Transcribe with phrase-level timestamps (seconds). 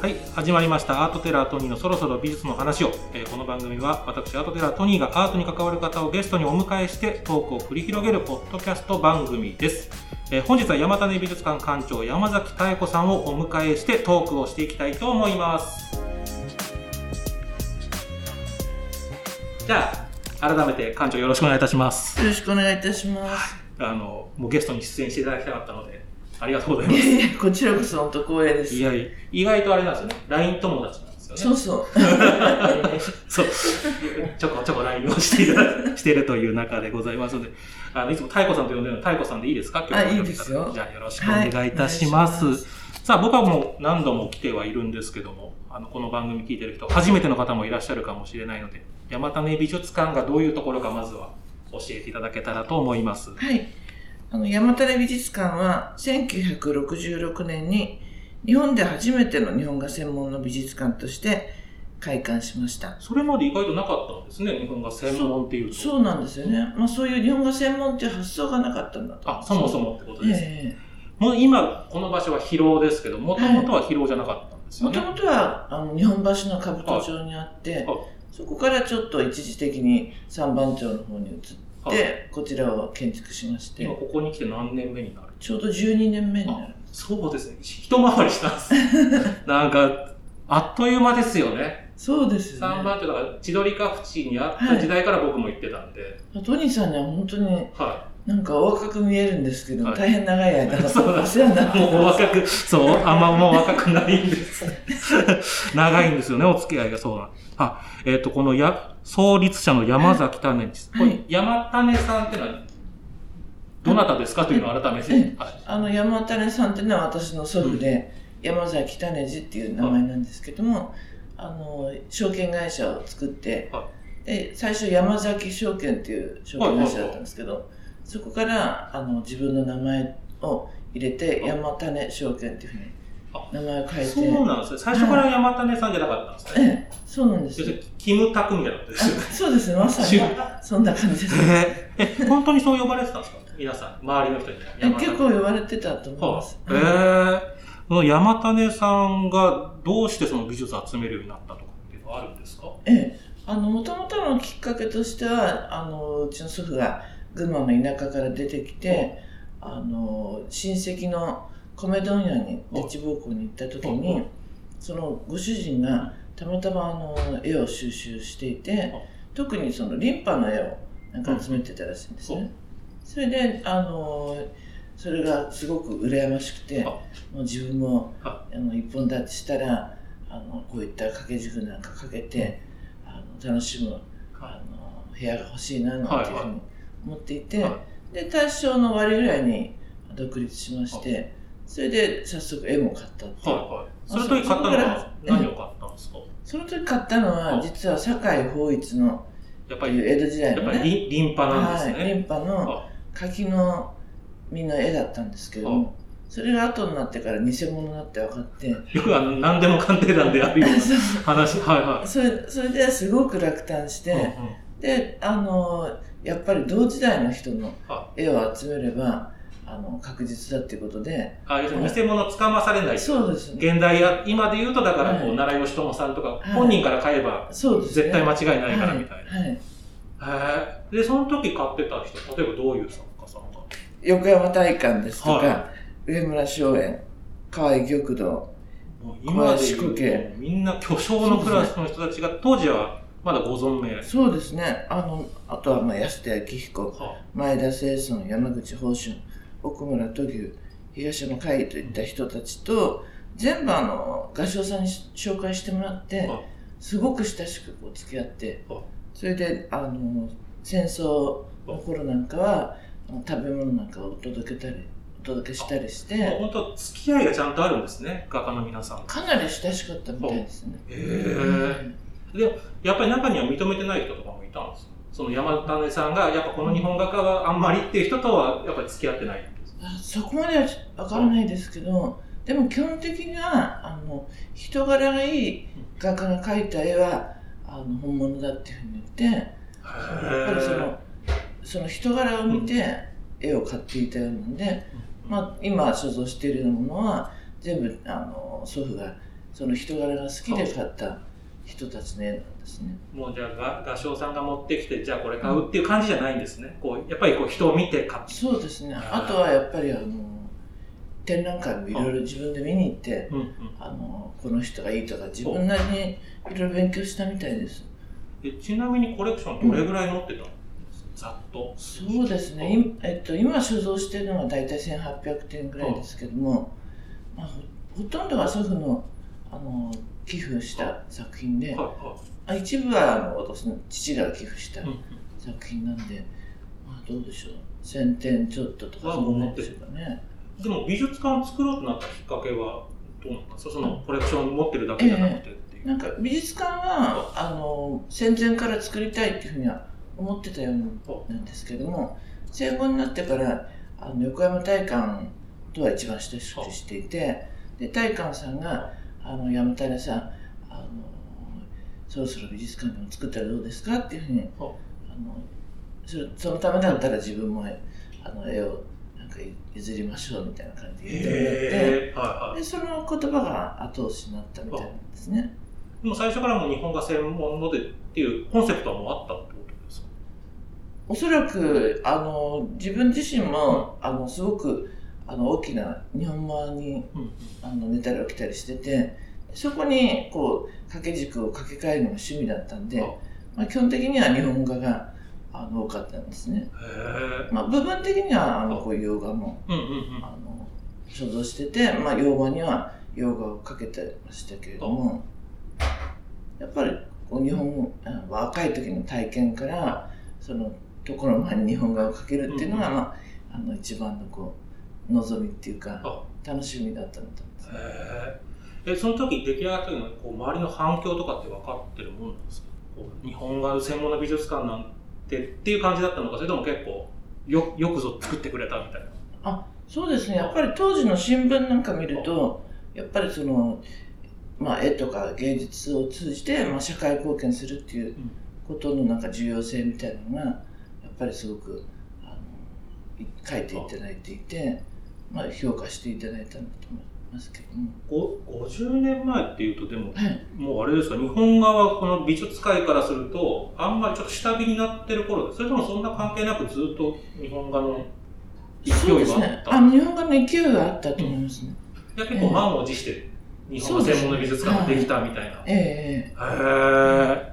[0.00, 1.04] はい、始まりました。
[1.04, 2.92] アートテラートニーのそろそろ美術の話を。
[3.12, 9.90] えーこの番組は私、アートテラートニーがアートに関わる方をゲストにお迎えしてトークを繰り広げるポッドキャスト番組です。
[10.30, 16.00] えー本日は山種美術館館長山崎妙子さんをお迎えしてトークをしていきたいと思います。
[19.66, 19.92] じゃ
[20.40, 22.18] あ、改めて館長よろしくお願いいたします。
[22.18, 23.54] よろしくお願いいたします。
[23.78, 26.08] あの、もうゲストに出演していただきたかったので、
[26.40, 26.94] ありがとうございま
[27.32, 27.38] す。
[27.38, 28.74] こちらこそ本当光栄です。
[28.74, 28.92] いや
[29.32, 30.16] 意外とあれなんですよね。
[30.28, 31.42] LINE 友達なんですよね。
[31.42, 31.86] そうそう。
[33.28, 33.46] そう。
[34.38, 37.50] ちょこちょこ LINE をしていただしているという中でございますので、
[37.94, 39.80] あのいつも太鼓さんと呼んでるの太鼓さんでいいですか？
[39.80, 42.44] 今日はあいいですよじゃあよろしくお願いいたします。
[42.46, 42.56] はい
[43.02, 51.30] さあ、僕はもう何度も来てはいるんですけども、あの、この番組聞いてる人、初めての方もいらっしゃるかもしれないので、山種美術館がどういうところかまずは
[51.72, 53.30] 教えていただけたらと思います。
[53.34, 53.68] はい。
[54.32, 58.00] あの、山種美術館は、1966年に、
[58.46, 61.52] 日本で初めての日本画専門の美術館として
[61.98, 62.96] 開館しました。
[63.00, 65.74] それまで意外となかったんですね、日本が専門っていうと。
[65.76, 66.72] そうなんですよね。
[66.76, 69.30] まあ、そういう日本画専門っていう発想がなかったんだと。
[69.30, 70.40] あ、そもそもってことです。
[70.42, 70.76] え
[71.18, 74.96] もう今、この場所は広尾ですけど、もともとは広尾じゃなかったんですよね。
[74.96, 77.86] もともとは、あの、日本橋の兜町にあってはい、
[78.32, 81.69] そこからちょっと一時的に三番町の方に移はいって、
[82.30, 85.28] こちらを建築しまして今、ここに来て何年目になる？
[85.40, 86.74] ちょうど12年目になる。
[86.92, 87.56] そうですね。
[87.62, 88.72] 一回りしたんです。
[89.46, 90.10] なんか、
[90.48, 91.90] あっという間ですよね。
[91.96, 92.74] そうですよね。
[92.76, 101.72] 三番ってだから、千鳥ヶ淵にあった時代から僕も行ってたんで、トニーさんには本当にはなんかお若く見えるんですけど、はい大変長い間、 そうなんお世話になっい。
[101.72, 104.64] てもうお若く、そう、あんまもう若くないんです。
[105.76, 110.90] 長いんですよね、お付き合いがそうなんあ、えっ、と、このや、創立者の山崎種です。
[110.92, 111.24] はい。
[111.28, 112.62] 山種さんってのは、
[113.82, 115.36] どなたですかというのを改めて。
[115.66, 120.94] あの山種さんっていうのは私の祖父で、山崎種次っていう名前なんですけども、
[121.36, 123.88] あの証券会社を作って、は
[124.24, 127.70] で最初山崎証券っていう証券会社だったんですけど、
[128.04, 131.48] そこからあの自分の名前を入れて、はい。
[131.48, 132.86] 山種証券っていうふうにあ
[133.52, 134.78] 名前を変えて、そうなんですね。
[134.78, 136.88] 最初から山種さんじゃなかったんですね。
[136.90, 137.60] ええ、そうなんです。
[137.60, 139.20] 要するに、キムタクみたいなことですよ。
[139.30, 140.20] そうですね、まさに。
[140.62, 141.36] そんな感じです。
[141.42, 143.38] えーえ、本当にそう呼ばれてたんですか？
[143.58, 144.56] 皆さん、周りの人に。
[144.80, 146.58] え結構言われてたと思います。
[146.68, 147.40] えー、
[147.88, 152.64] その山種さんがどうしてその美術を集めるようになったとかっていうのはあるんですか？
[152.86, 157.02] ええ、あの、もともとのきっかけとしては、あの、うちの祖父が
[157.34, 159.18] 群馬の田舎から出てきて、
[159.60, 161.46] あの、親戚の
[161.88, 164.22] 米問屋に、デッチ奉公に行った時はいに、
[164.78, 168.92] そのご主人がたまたまあの、絵を収集していて、
[169.34, 170.76] 特にそのリンパの絵を
[171.12, 172.50] なんか集めてたらしいんですね。
[173.04, 174.36] それで、あの、
[175.00, 177.00] それがすごく羨ましくて、あも
[177.36, 179.96] う自分もはあの一本立ちしたら
[180.28, 182.60] あのこういった掛け軸なんかかけて
[183.06, 183.98] あの楽しむ
[184.38, 186.60] あの部屋が欲しいななんていうふうに
[187.06, 187.78] 思っていて、は
[188.12, 189.74] で大正の終わりぐらいに
[190.14, 191.32] 独立しまして
[191.72, 193.86] それで早速絵も買ったっていう、はいはい。
[194.06, 196.18] その時買ったのは何を買ったんですか？
[196.44, 199.24] その時買ったのはあ実は堺法一の
[199.68, 202.14] やっぱり、江戸時代やっぱりのねリンパなんですはい、リね。
[202.22, 203.94] ンパのあ柿の
[204.50, 205.94] 実の絵だったんですけども
[206.28, 208.68] それが後になってから偽物だって分かって。
[208.68, 210.76] よくあの、何でも鑑定団であるような
[211.24, 211.60] 話。
[211.60, 212.08] はいはい。
[212.08, 214.80] それそれですごく落胆して、うんうん。
[214.80, 215.88] であの
[216.24, 219.30] やっぱり同時代の人のは絵を集めれば
[219.72, 221.38] あの確実だっていうことで。
[221.46, 222.98] あ、要するに偽物つかまされない。
[222.98, 223.72] そうですね。
[223.72, 226.52] 現代や、今で言うと、だから、こう、はい奈良義朝さんとか、い。
[226.52, 228.02] 本人から買えば、そうですね。
[228.04, 229.38] 絶対間違いないからみたいな。
[229.38, 229.58] はい。
[230.18, 230.96] はい。
[230.96, 233.60] で、その時買ってた人、例えばどういう作家さんが？
[234.02, 235.70] 横山大観ですとか、は
[236.06, 237.02] 上村松園
[237.50, 238.24] 河合玉堂
[239.02, 244.02] もう今で言うみんな巨匠のクラスの人たちが、当時はまだご存命。
[244.02, 244.86] そうですね。
[244.88, 249.16] あのあとはまあ安田昭彦は前田清尊山口宝春
[249.62, 250.52] 奥村土牛
[250.92, 253.04] 東山海といった人たちと
[253.36, 256.44] 全部あの画商さんに紹介してもらってはい
[256.80, 260.30] すごく親しくこう付き合ってはいそれであの
[260.62, 262.76] 戦争の頃なんかは
[263.28, 264.86] 食べ物なんかを届けたり
[265.20, 269.04] お届けしたりして本当、付き合いがちゃんとあるんですね、画家の皆さん。
[269.06, 270.78] かなり親しかったみたいですね。
[270.88, 271.94] へ
[272.34, 272.38] え。
[272.38, 279.49] で、やっぱり中には認めてない人とかもいたんですその山種さんが、やっぱこの日本画家はあんまりっていう人とは、やっぱり付き合ってない
[280.02, 280.66] そこまでは
[280.96, 285.68] 分からないですけどでも基本的にはあの人柄がいい
[285.98, 287.34] 画家が描いた絵は
[287.66, 290.98] あの本物だっていうふうに言ってやっぱりその
[291.62, 293.10] その人柄を見て
[293.40, 294.86] 絵を買っていたようなんで、
[295.28, 299.14] まあ、今所蔵しているようなものは全部あの祖父が
[299.52, 301.18] その人柄が好きで買った
[301.70, 302.98] 人たちの絵なんですね。
[303.12, 306.76] もうじゃあ画商さんが持ってきてじゃあこれ買うっていう感じじゃないんですね。
[306.82, 308.34] こうやっぱりこう人を見て買って。
[308.34, 308.94] そうですね。
[308.94, 310.30] あとはやっぱりあの
[311.24, 316.10] 展覧会もいろいろ自分で見に行って、うんうんあのこの人がいいとか自分なりに
[316.50, 317.84] いろいろ勉強したみたいです。
[318.42, 320.46] えちなみにコレクションどれぐらい持ってたの、
[321.14, 321.74] ざっと。
[321.76, 322.74] そうですね。
[322.74, 326.72] いえっと今所蔵しているのが大体1800点ぐらいですけども、
[327.36, 327.60] まあ、ほ
[328.02, 329.04] ほとんどは祖父の
[329.50, 329.92] あの
[330.26, 331.76] 寄付した作品で、
[332.46, 334.80] あ一部はあの私の父が寄付した
[335.38, 336.24] 作品なんで、
[336.86, 337.54] まあどうでしょう。
[337.82, 340.22] 1000点ちょっととかあそんなでしょうかね。
[340.62, 342.86] でも美術館を作ろうとなったきっかけは
[343.22, 343.70] どうなんですか？
[343.72, 345.86] そのコレクション持ってるだけじゃなくてっていう。
[345.86, 349.86] なんか美術館はあの戦前から作りたいっていうふうには
[350.16, 352.18] 思ってたようなんですけども
[352.52, 353.66] 戦後になってから
[353.98, 355.32] あの横山大観
[355.72, 357.46] とは一番親しくしていて
[357.78, 358.92] で大観さんが
[359.30, 360.18] あの山種さん
[360.68, 360.88] あの
[362.08, 363.96] そろそろ美術館でも作ったらどうですか？
[363.96, 364.70] っていうふうにあの
[366.04, 367.64] それそのためだったら自分も
[368.24, 368.82] あの絵を
[369.16, 369.36] なんか
[369.72, 372.40] 譲りましょうみたいな感じで言ってもらって。
[372.42, 372.58] はいはい。
[372.58, 375.56] でその言葉が後押しになったみたいなんですね。
[376.02, 377.82] でも最初からもう日本が専門のでっ
[378.12, 380.06] ていうコンセプトはもうあったってことですか？
[381.06, 384.90] おそらくあの自分自身もあのすごく
[385.30, 387.30] あの大きな日本画にうん
[387.62, 389.16] あの寝たり起きたりしてて
[389.54, 393.00] そこにこう掛け軸を掛け替えるのが趣味だったんで、
[393.54, 395.12] まあ、基本的には日本画が
[395.52, 396.68] あの多かったんですね。
[397.52, 399.62] まあ、部分的にはあのこういう洋画も。
[399.68, 400.66] あの
[401.08, 405.24] 所蔵してて、まあ、洋画には洋画をかけてましたけれども
[406.60, 406.96] やっぱり
[407.28, 410.08] こう日本あ若い時の体験から
[410.40, 410.72] その
[411.04, 412.94] ところまで日本画をかけるっていうのが、うん。
[412.94, 413.16] まあ、
[413.54, 414.69] あの一番のこう
[415.10, 416.22] 望みっていうかあ。
[416.44, 417.78] 楽しみだったのと思
[418.86, 418.92] え。
[418.92, 422.68] え、その時出来上がった時のこう周りの反響とかって分かってるもんなんですか？
[423.22, 424.92] 日本画専門の美術館なん
[425.28, 427.08] てっていう感じだったのか、それとも結構
[427.46, 429.08] よよくぞ作ってくれたみたいな。
[429.42, 430.36] あそうですね。
[430.36, 432.62] やっぱり当時の新聞なんか見ると
[432.94, 433.82] やっぱりその、
[434.58, 438.14] まあ、絵とか芸術を通じて、まあ、社会貢献するっていう
[438.66, 441.84] ことのなんか重要性みたいなのがやっぱりすごく
[442.22, 442.34] あの
[443.18, 444.82] い書いていただいていて、
[445.30, 447.88] まあ、評価していただいたんだと思いますけども。
[448.08, 458.04] ご50年前っていうとでもはいもうあれですか日本画はこの美術界からするとあんまりちょっと下火になってる頃それともそんな関係なくずっと日本画の
[458.84, 461.74] 勢いがあですねった、あ日本画の勢いがあったと思いますね。
[462.16, 463.30] いや結構満を持して
[463.70, 465.50] 日本の専門の美術館ができたみたいな。
[465.50, 467.50] へえええ。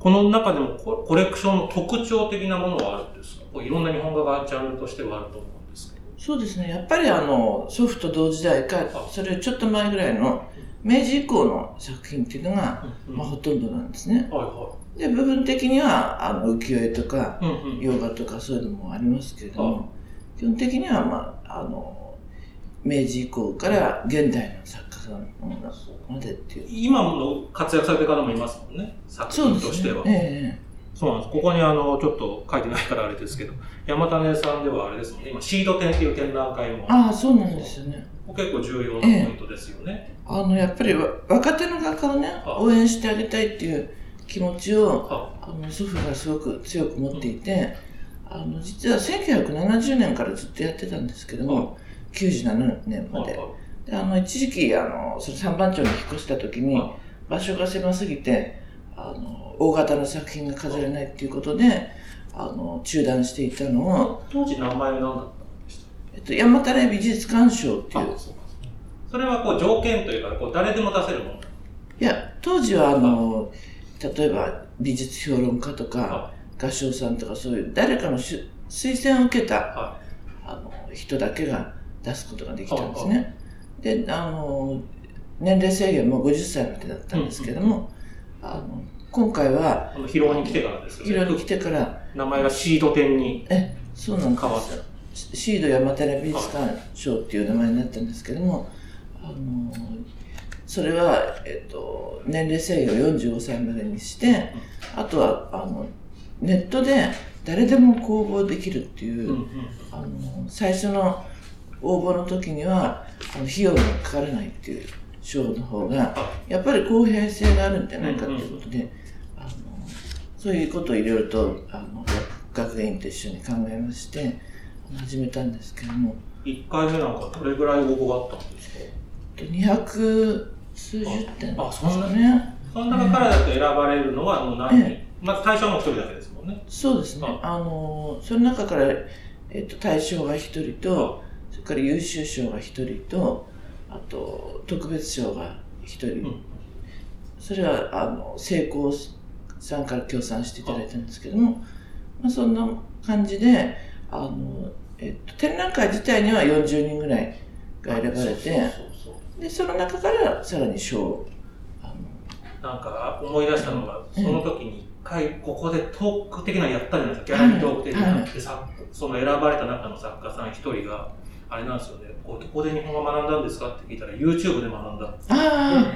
[0.00, 3.44] この中でもココレクションの特徴的なものはあるんですか？
[3.52, 5.50] こういろんな日本画がジャンルとしてはあると思う。
[6.18, 10.50] そうですねやっぱりあの祖父と同時代かそれちょっと前ぐらいの
[10.82, 14.28] 明治以降の作品っていうのが、まあ、ほとんどなんですね。
[14.30, 17.44] はいはで部分的にはあの浮世絵とかい。
[17.44, 17.80] うんうん。
[17.80, 19.92] 洋画とかそういうのもありますけれども
[20.36, 22.16] 基本的には、まあ、あの
[22.82, 25.72] 明治以降から現代の作家さんの
[26.08, 30.02] までっていう今の活躍されてる方もいますもんね作そうですね品としては。
[30.06, 30.58] え
[30.98, 31.32] そうなんです。
[31.32, 33.52] ここにあの、ちょっと書いてないからあれですけど、
[33.86, 36.78] 山種さんではあれですもんね、今、シード展っていう展覧会も。
[36.78, 38.04] え、ああそうなんですよね。
[38.34, 40.16] 結構重要なポイントですよね。
[40.26, 42.58] あのやっぱりわ若手の画家をねあ。
[42.60, 43.88] 応援してあげたいっていう
[44.26, 45.50] 気持ちをあ。
[45.50, 47.76] あの祖父がすごく強く持っていて、
[48.28, 51.78] あの実は1970年からずっとやってたんですけども、
[52.12, 53.38] 97年まで。
[53.86, 56.90] であの一時期あのその三番町に引っ越した時にはい。
[57.30, 58.60] 場所が狭すぎて
[58.96, 61.90] あの大型の作品が飾れないっていうことで
[62.34, 68.18] あの中断していたのを、当時名前何だったんでしえっと、山種美術館賞っていう。
[68.18, 68.34] そ
[69.10, 71.40] それはこう条件というか、こう誰でも出せるもの。
[72.00, 73.50] いや当時はあの
[74.00, 80.00] 例えば美術評論家とかは画商さんとかそういう誰かのし推薦を受けたは
[80.44, 81.74] あの人だけが
[82.04, 83.36] 出すことができたんですね。
[83.80, 84.80] であの
[85.40, 87.90] 年齢制限も50歳までだったんですけども、
[88.42, 88.82] あの
[89.18, 91.10] 今回はこの広尾に来てからですよね。
[91.10, 92.06] 広に来てから。
[92.14, 94.42] 名前がシード展にえそうなんです。
[94.42, 94.76] 変わった。
[95.12, 98.68] シシード山寺美術館賞っていう名前になったんですけども
[99.20, 99.74] あの
[100.64, 104.52] それは、えっと、年齢制限を45歳までにして
[104.94, 105.88] あとはあの
[106.40, 107.08] ネットで
[107.44, 109.46] 誰でも公募できるっていう、うんうん。
[109.90, 111.26] あの最初の
[111.82, 114.86] 応募の時にはあの費用がかからないっていう
[115.22, 116.14] 賞の方が
[116.48, 118.92] やっぱり公平性があるんじゃないかっていうことで、
[119.36, 119.50] あの
[120.36, 122.04] そういうことをいろいろとあの
[122.54, 124.38] 学芸員と一緒に考えまして
[124.96, 126.14] 始めたんですけども。
[126.44, 128.78] 1回目なんかどれぐらい応募があったんですか
[129.36, 136.62] ？200数十点あそんなねその中からだと選ばれるのはもう何人、えまず対象はもう一人だけですもんね。
[136.68, 137.26] そうですね。
[137.42, 138.86] ああのその中から、
[139.50, 143.48] えっと大賞が一人とそれから優秀賞が一人と
[143.90, 146.42] あと特別賞が一人、うん。
[147.38, 148.92] それはあの成功
[149.58, 151.64] さんから協賛していただいたんですけども、
[152.20, 152.68] まあ、そんな
[153.06, 153.76] 感じで
[154.10, 157.38] あの、えっと、展覧会自体には40人ぐらい
[157.80, 158.70] が選ばれて
[159.38, 161.28] でその中からさらに賞を
[161.82, 161.94] あ
[162.62, 164.24] のなんか思い出したのが、うん。
[164.24, 168.14] その時に一回ここでトーク的なのやったじゃないですか、ギャラリートーク的な。
[168.14, 171.12] はいでさその選ばれた中の作家さん一人が、
[171.48, 175.06] あれなんですよね、ここで日本語学んだんですかって聞いたら、YouTube で学んだ。
[175.06, 175.94] ああ、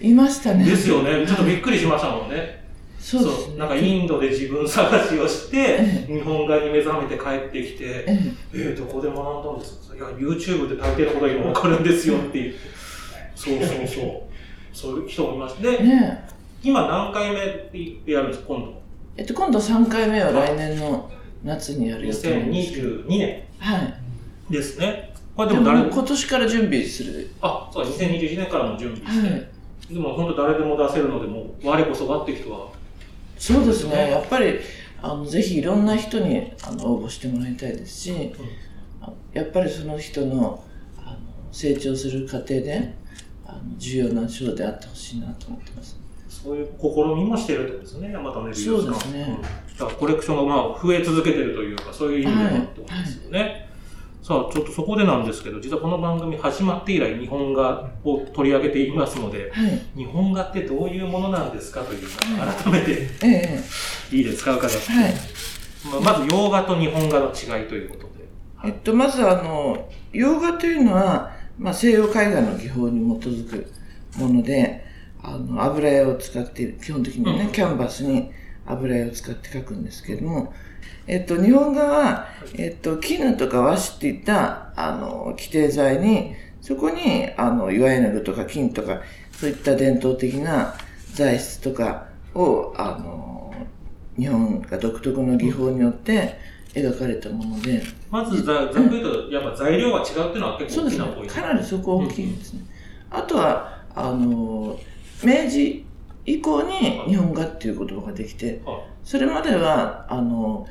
[0.00, 2.62] いましたねですよね、ちょっとびっくりしましたもんね。
[2.98, 9.94] そうですねなんかインドで自分探しをして、え日本画に目覚めて帰ってきて、えええー、どこで学んだんですか？
[9.96, 12.54] いや、YouTube で大抵のことは今わかるんですよって。
[13.34, 14.20] そうそうそう。
[14.72, 15.62] そういう人もいます。
[15.62, 16.24] で、えね
[16.62, 17.36] 今何回目
[18.04, 18.82] でやるんですか、今度。
[19.18, 21.10] えっと、今度3回目は来年の
[21.44, 23.78] 夏にやる予定ですけど2022年は
[24.48, 25.13] いですね。
[25.36, 27.30] これででもも誰今年から準備する。
[27.40, 29.30] あ、そうだ、2021年からも準備して。
[29.30, 29.48] はい。
[29.90, 32.68] でも本当誰でも出せるので、もう我こそはって人は。
[33.36, 33.96] そうですね。
[33.96, 34.58] ねやっぱり
[35.02, 38.34] あのぜひいろんな人にあの応募してもらいたいですし、
[39.02, 40.64] あやっぱりその人の
[40.98, 41.18] あの
[41.52, 42.94] 成長する過程で
[43.44, 46.00] あの重要な賞であってほしいなと思ってます。
[46.28, 48.54] そういう試みもしてるってことですね、山田ね。
[48.54, 49.24] そうですね。
[49.24, 49.42] ん。
[49.42, 49.48] だ
[49.78, 53.63] からコレクションがまあ増え続けてるというか、そういう意味ではってことですよね。
[54.24, 59.82] さあ、ちょっとそこでなんですけど、実はこの番組始まって以来、日本画を取り上げていますので、はい。
[59.94, 63.60] 日本画ってどういうものなんですかというのを改めてえ
[64.10, 64.16] え。
[64.16, 64.78] いいですか、伺って。
[64.78, 65.14] はい。
[66.02, 68.26] まあまず洋画と日本画の違いということで。
[68.64, 73.70] えっと、まずあの洋画というのは、まあ、西洋絵画の技法に基づく
[74.16, 74.86] もので
[75.22, 77.52] あの油絵を使って基本的にね、うん。
[77.52, 78.30] キャンバスに
[78.64, 80.54] 油絵を使って描くんですけれども、
[81.06, 90.74] えっと、日本画は、えっと、絹とか和紙っていったあの規定材にそこにあの岩絵の具とか金とかそういった伝統的な
[91.12, 93.54] 材質とかをあの
[94.16, 96.38] 日本が独特の技法によって
[96.72, 101.34] 描かれたもので、まずざ、ざっくりと、やっぱ材料が違うっていうのは結構大きなポイント。
[101.34, 102.60] かなりそこ大きいですね、
[103.10, 104.78] あとはあの
[105.22, 105.84] 明治
[106.26, 110.66] 以降に日本画っていう言葉ができてはそれまではあの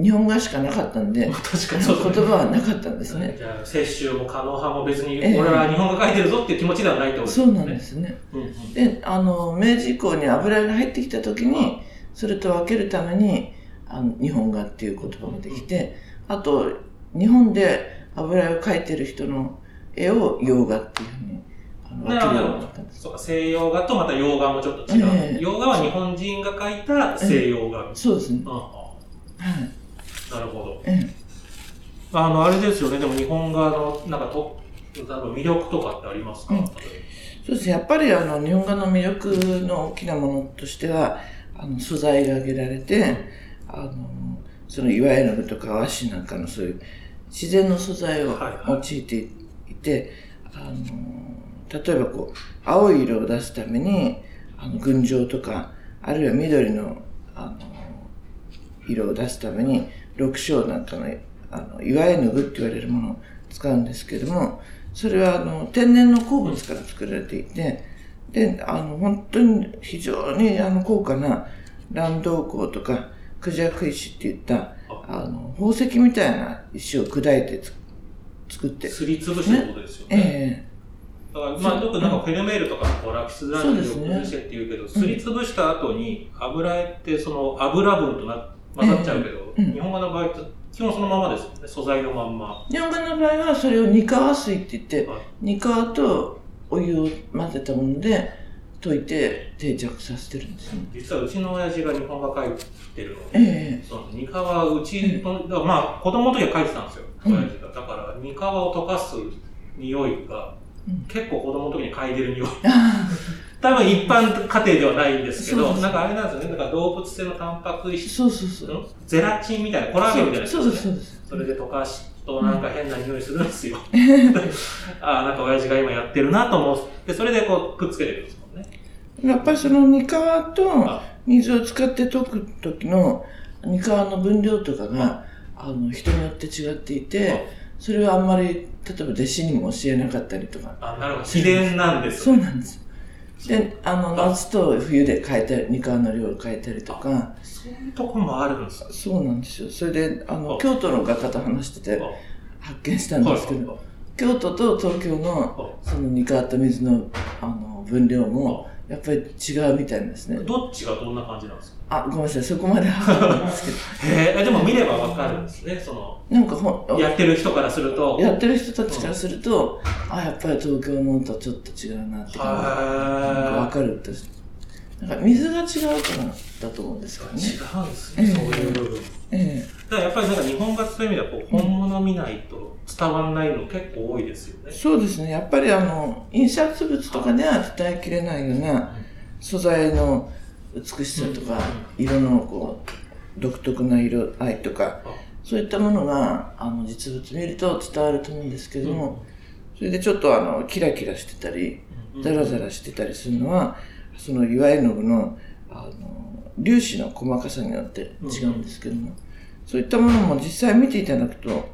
[0.00, 1.84] 日本画しかなかったんでい 確か言に。
[1.84, 2.26] そうですね。
[2.26, 3.34] 葉はなかったんですね。
[3.36, 5.40] じゃあ、雪舟も狩野派も別に、ええ。
[5.40, 7.46] 俺は日本画描いてるぞっていう気持ちではないってことですね。
[7.46, 8.18] そうなんですね。
[8.32, 8.74] うんうん。
[8.74, 11.80] であの明治以降に油絵が入ってきた時に
[12.14, 13.52] それと分けるために
[13.88, 15.96] あの日本画っていう言葉ができて
[16.28, 16.70] あと
[17.18, 19.58] 日本で油絵を描いてる人の
[19.96, 21.38] 絵を洋画っていうふうに
[22.90, 25.06] そうか、西洋画とまた洋画もちょっと違う。
[25.06, 25.38] ええ。
[25.40, 27.90] 洋画は日本人が描いた西洋画。
[27.94, 28.42] そうですね
[30.30, 30.82] なるほど。
[30.86, 31.10] ええ。
[32.12, 34.58] あの、あれですよね、でも日本画の、なんかと、
[34.94, 36.66] 魅力とかってありますか、うん。
[36.66, 37.72] そうですね。
[37.72, 39.28] やっぱりあの日本画の魅力
[39.66, 41.20] の大きなものとしては
[41.54, 43.16] あの素材が挙げられて、
[43.68, 46.80] あのその岩絵の具とか和紙なんかのそういう
[47.28, 48.72] 自然の素材をはい。
[48.72, 49.16] 用いて
[49.68, 50.12] いて、
[50.52, 50.74] あの
[51.70, 54.18] 例えばこう青い色を出すために
[54.56, 57.02] あの群青とかあるいは緑の
[57.34, 57.58] あの
[58.88, 61.06] 色を出すために緑青なんかの
[61.50, 63.16] あの岩絵の具って言われるものを
[63.48, 64.60] 使うんですけども
[64.92, 67.84] それはあの天然の鉱物から作られていて
[68.30, 71.46] であの本当に非常にあの高価な
[71.92, 73.08] 乱洞鉱とか
[73.40, 77.74] クジャク石っていったあの宝石みたいな石を砕いてつ
[78.50, 80.22] 作って、すりつぶしてことですよえね。
[80.24, 80.68] え
[81.34, 90.28] だからまあ、よくなんかフェルメールとかこうラピスラズリを崩してって言うけど、すりつぶした後に油絵ってその油分とな混ざっちゃうけど、うん日本画の場合
[90.72, 91.66] 基本そのままですよね。
[91.66, 92.64] 素材のまんま。
[92.70, 98.30] 日本画の場合はそれを二川水って言ってはい二川とお湯を混ぜたもので
[98.80, 100.80] 溶いて定着させてるんですね。
[100.92, 102.58] 実はうちの親父が日本画描い
[102.94, 107.68] てるので、ええそうなんです二川うちの、だからまあ子供の時は描いてたんですよ、うん親父が。
[107.72, 109.16] だから二川を溶かす
[109.76, 110.54] 匂いが、
[110.86, 112.48] うん結構子供の時に嗅いでる匂い。
[113.60, 118.86] あ多分一般家庭ではないんですけど、なんかあれなんですよね、だから動物性のタンパクあ質そうそうそう。
[119.06, 121.22] ゼラチンみたいな、コラーゲンみたいなやつそうそうです。
[121.28, 123.78] それで溶かすとなんか変な匂いするんですよ。
[125.00, 128.68] ああ、なんか親父が今やってるなと思って、それでこうくっつけてるんですもんね。
[129.24, 133.24] やっぱりその二川とあ水を使って溶く時の
[133.64, 135.24] 二川の分量とかが
[135.56, 137.48] あの人によって違っていて
[137.78, 141.26] それはあんまり例えば弟子にも教えなかったりとかあ、なるほど。
[141.26, 142.36] 秘伝なんですよ。
[142.36, 142.80] そうなんです
[143.46, 149.70] で、あの、夏と冬で変えたり、二川の量を変えたりとか、そういうとこもあるんですかそうなんですよ。
[149.70, 150.58] それで、あの、あ。
[150.58, 152.06] 京都の画家と話しててあ。
[152.60, 153.78] 発見したんですけど、
[154.16, 157.08] 京都と東京のその煮変わった水の
[157.40, 160.38] あの分量もやっぱり違うみたいなんですね。
[160.40, 161.77] どっちがどんな感じなんですか？
[161.90, 168.18] あ、ごめんなさい、そこまでわかんないんですけへえ、でも見ればわかるんですね、その、ど、なんかほんやってる人からすると。
[168.20, 169.80] やってる人たちからすると、
[170.10, 174.10] あ、やっぱり東京のとちょっと違うなって感じがなんかわはかるって。
[175.00, 177.40] なんか水が違うからだと思うんですけどね。
[177.40, 179.00] 違うんですね、そういう部分。
[179.30, 184.72] えだからやっぱりなんか日本画そういう意味ではこう本物見ないと伝わらないの結構多いですよえね。
[184.74, 185.30] そうですね。
[185.30, 188.96] やっぱりあの、印刷物とかでは伝えきれないような
[189.40, 190.32] 素材の
[190.74, 191.58] 美しさとか、
[191.96, 192.82] 色のこ
[193.36, 195.00] う、独特な色合いとか、
[195.44, 199.24] そういったものが、あの、実物見ると伝わると思うんですけども、
[199.76, 201.80] それでちょっとあの、キラキラしてたり、
[202.22, 203.76] ザラザラしてたりするのは、
[204.16, 205.38] その岩絵の具の、
[205.70, 209.12] あの、粒子の細かさによって違うんですけども、
[209.64, 211.68] そういったものも実際見ていただくと、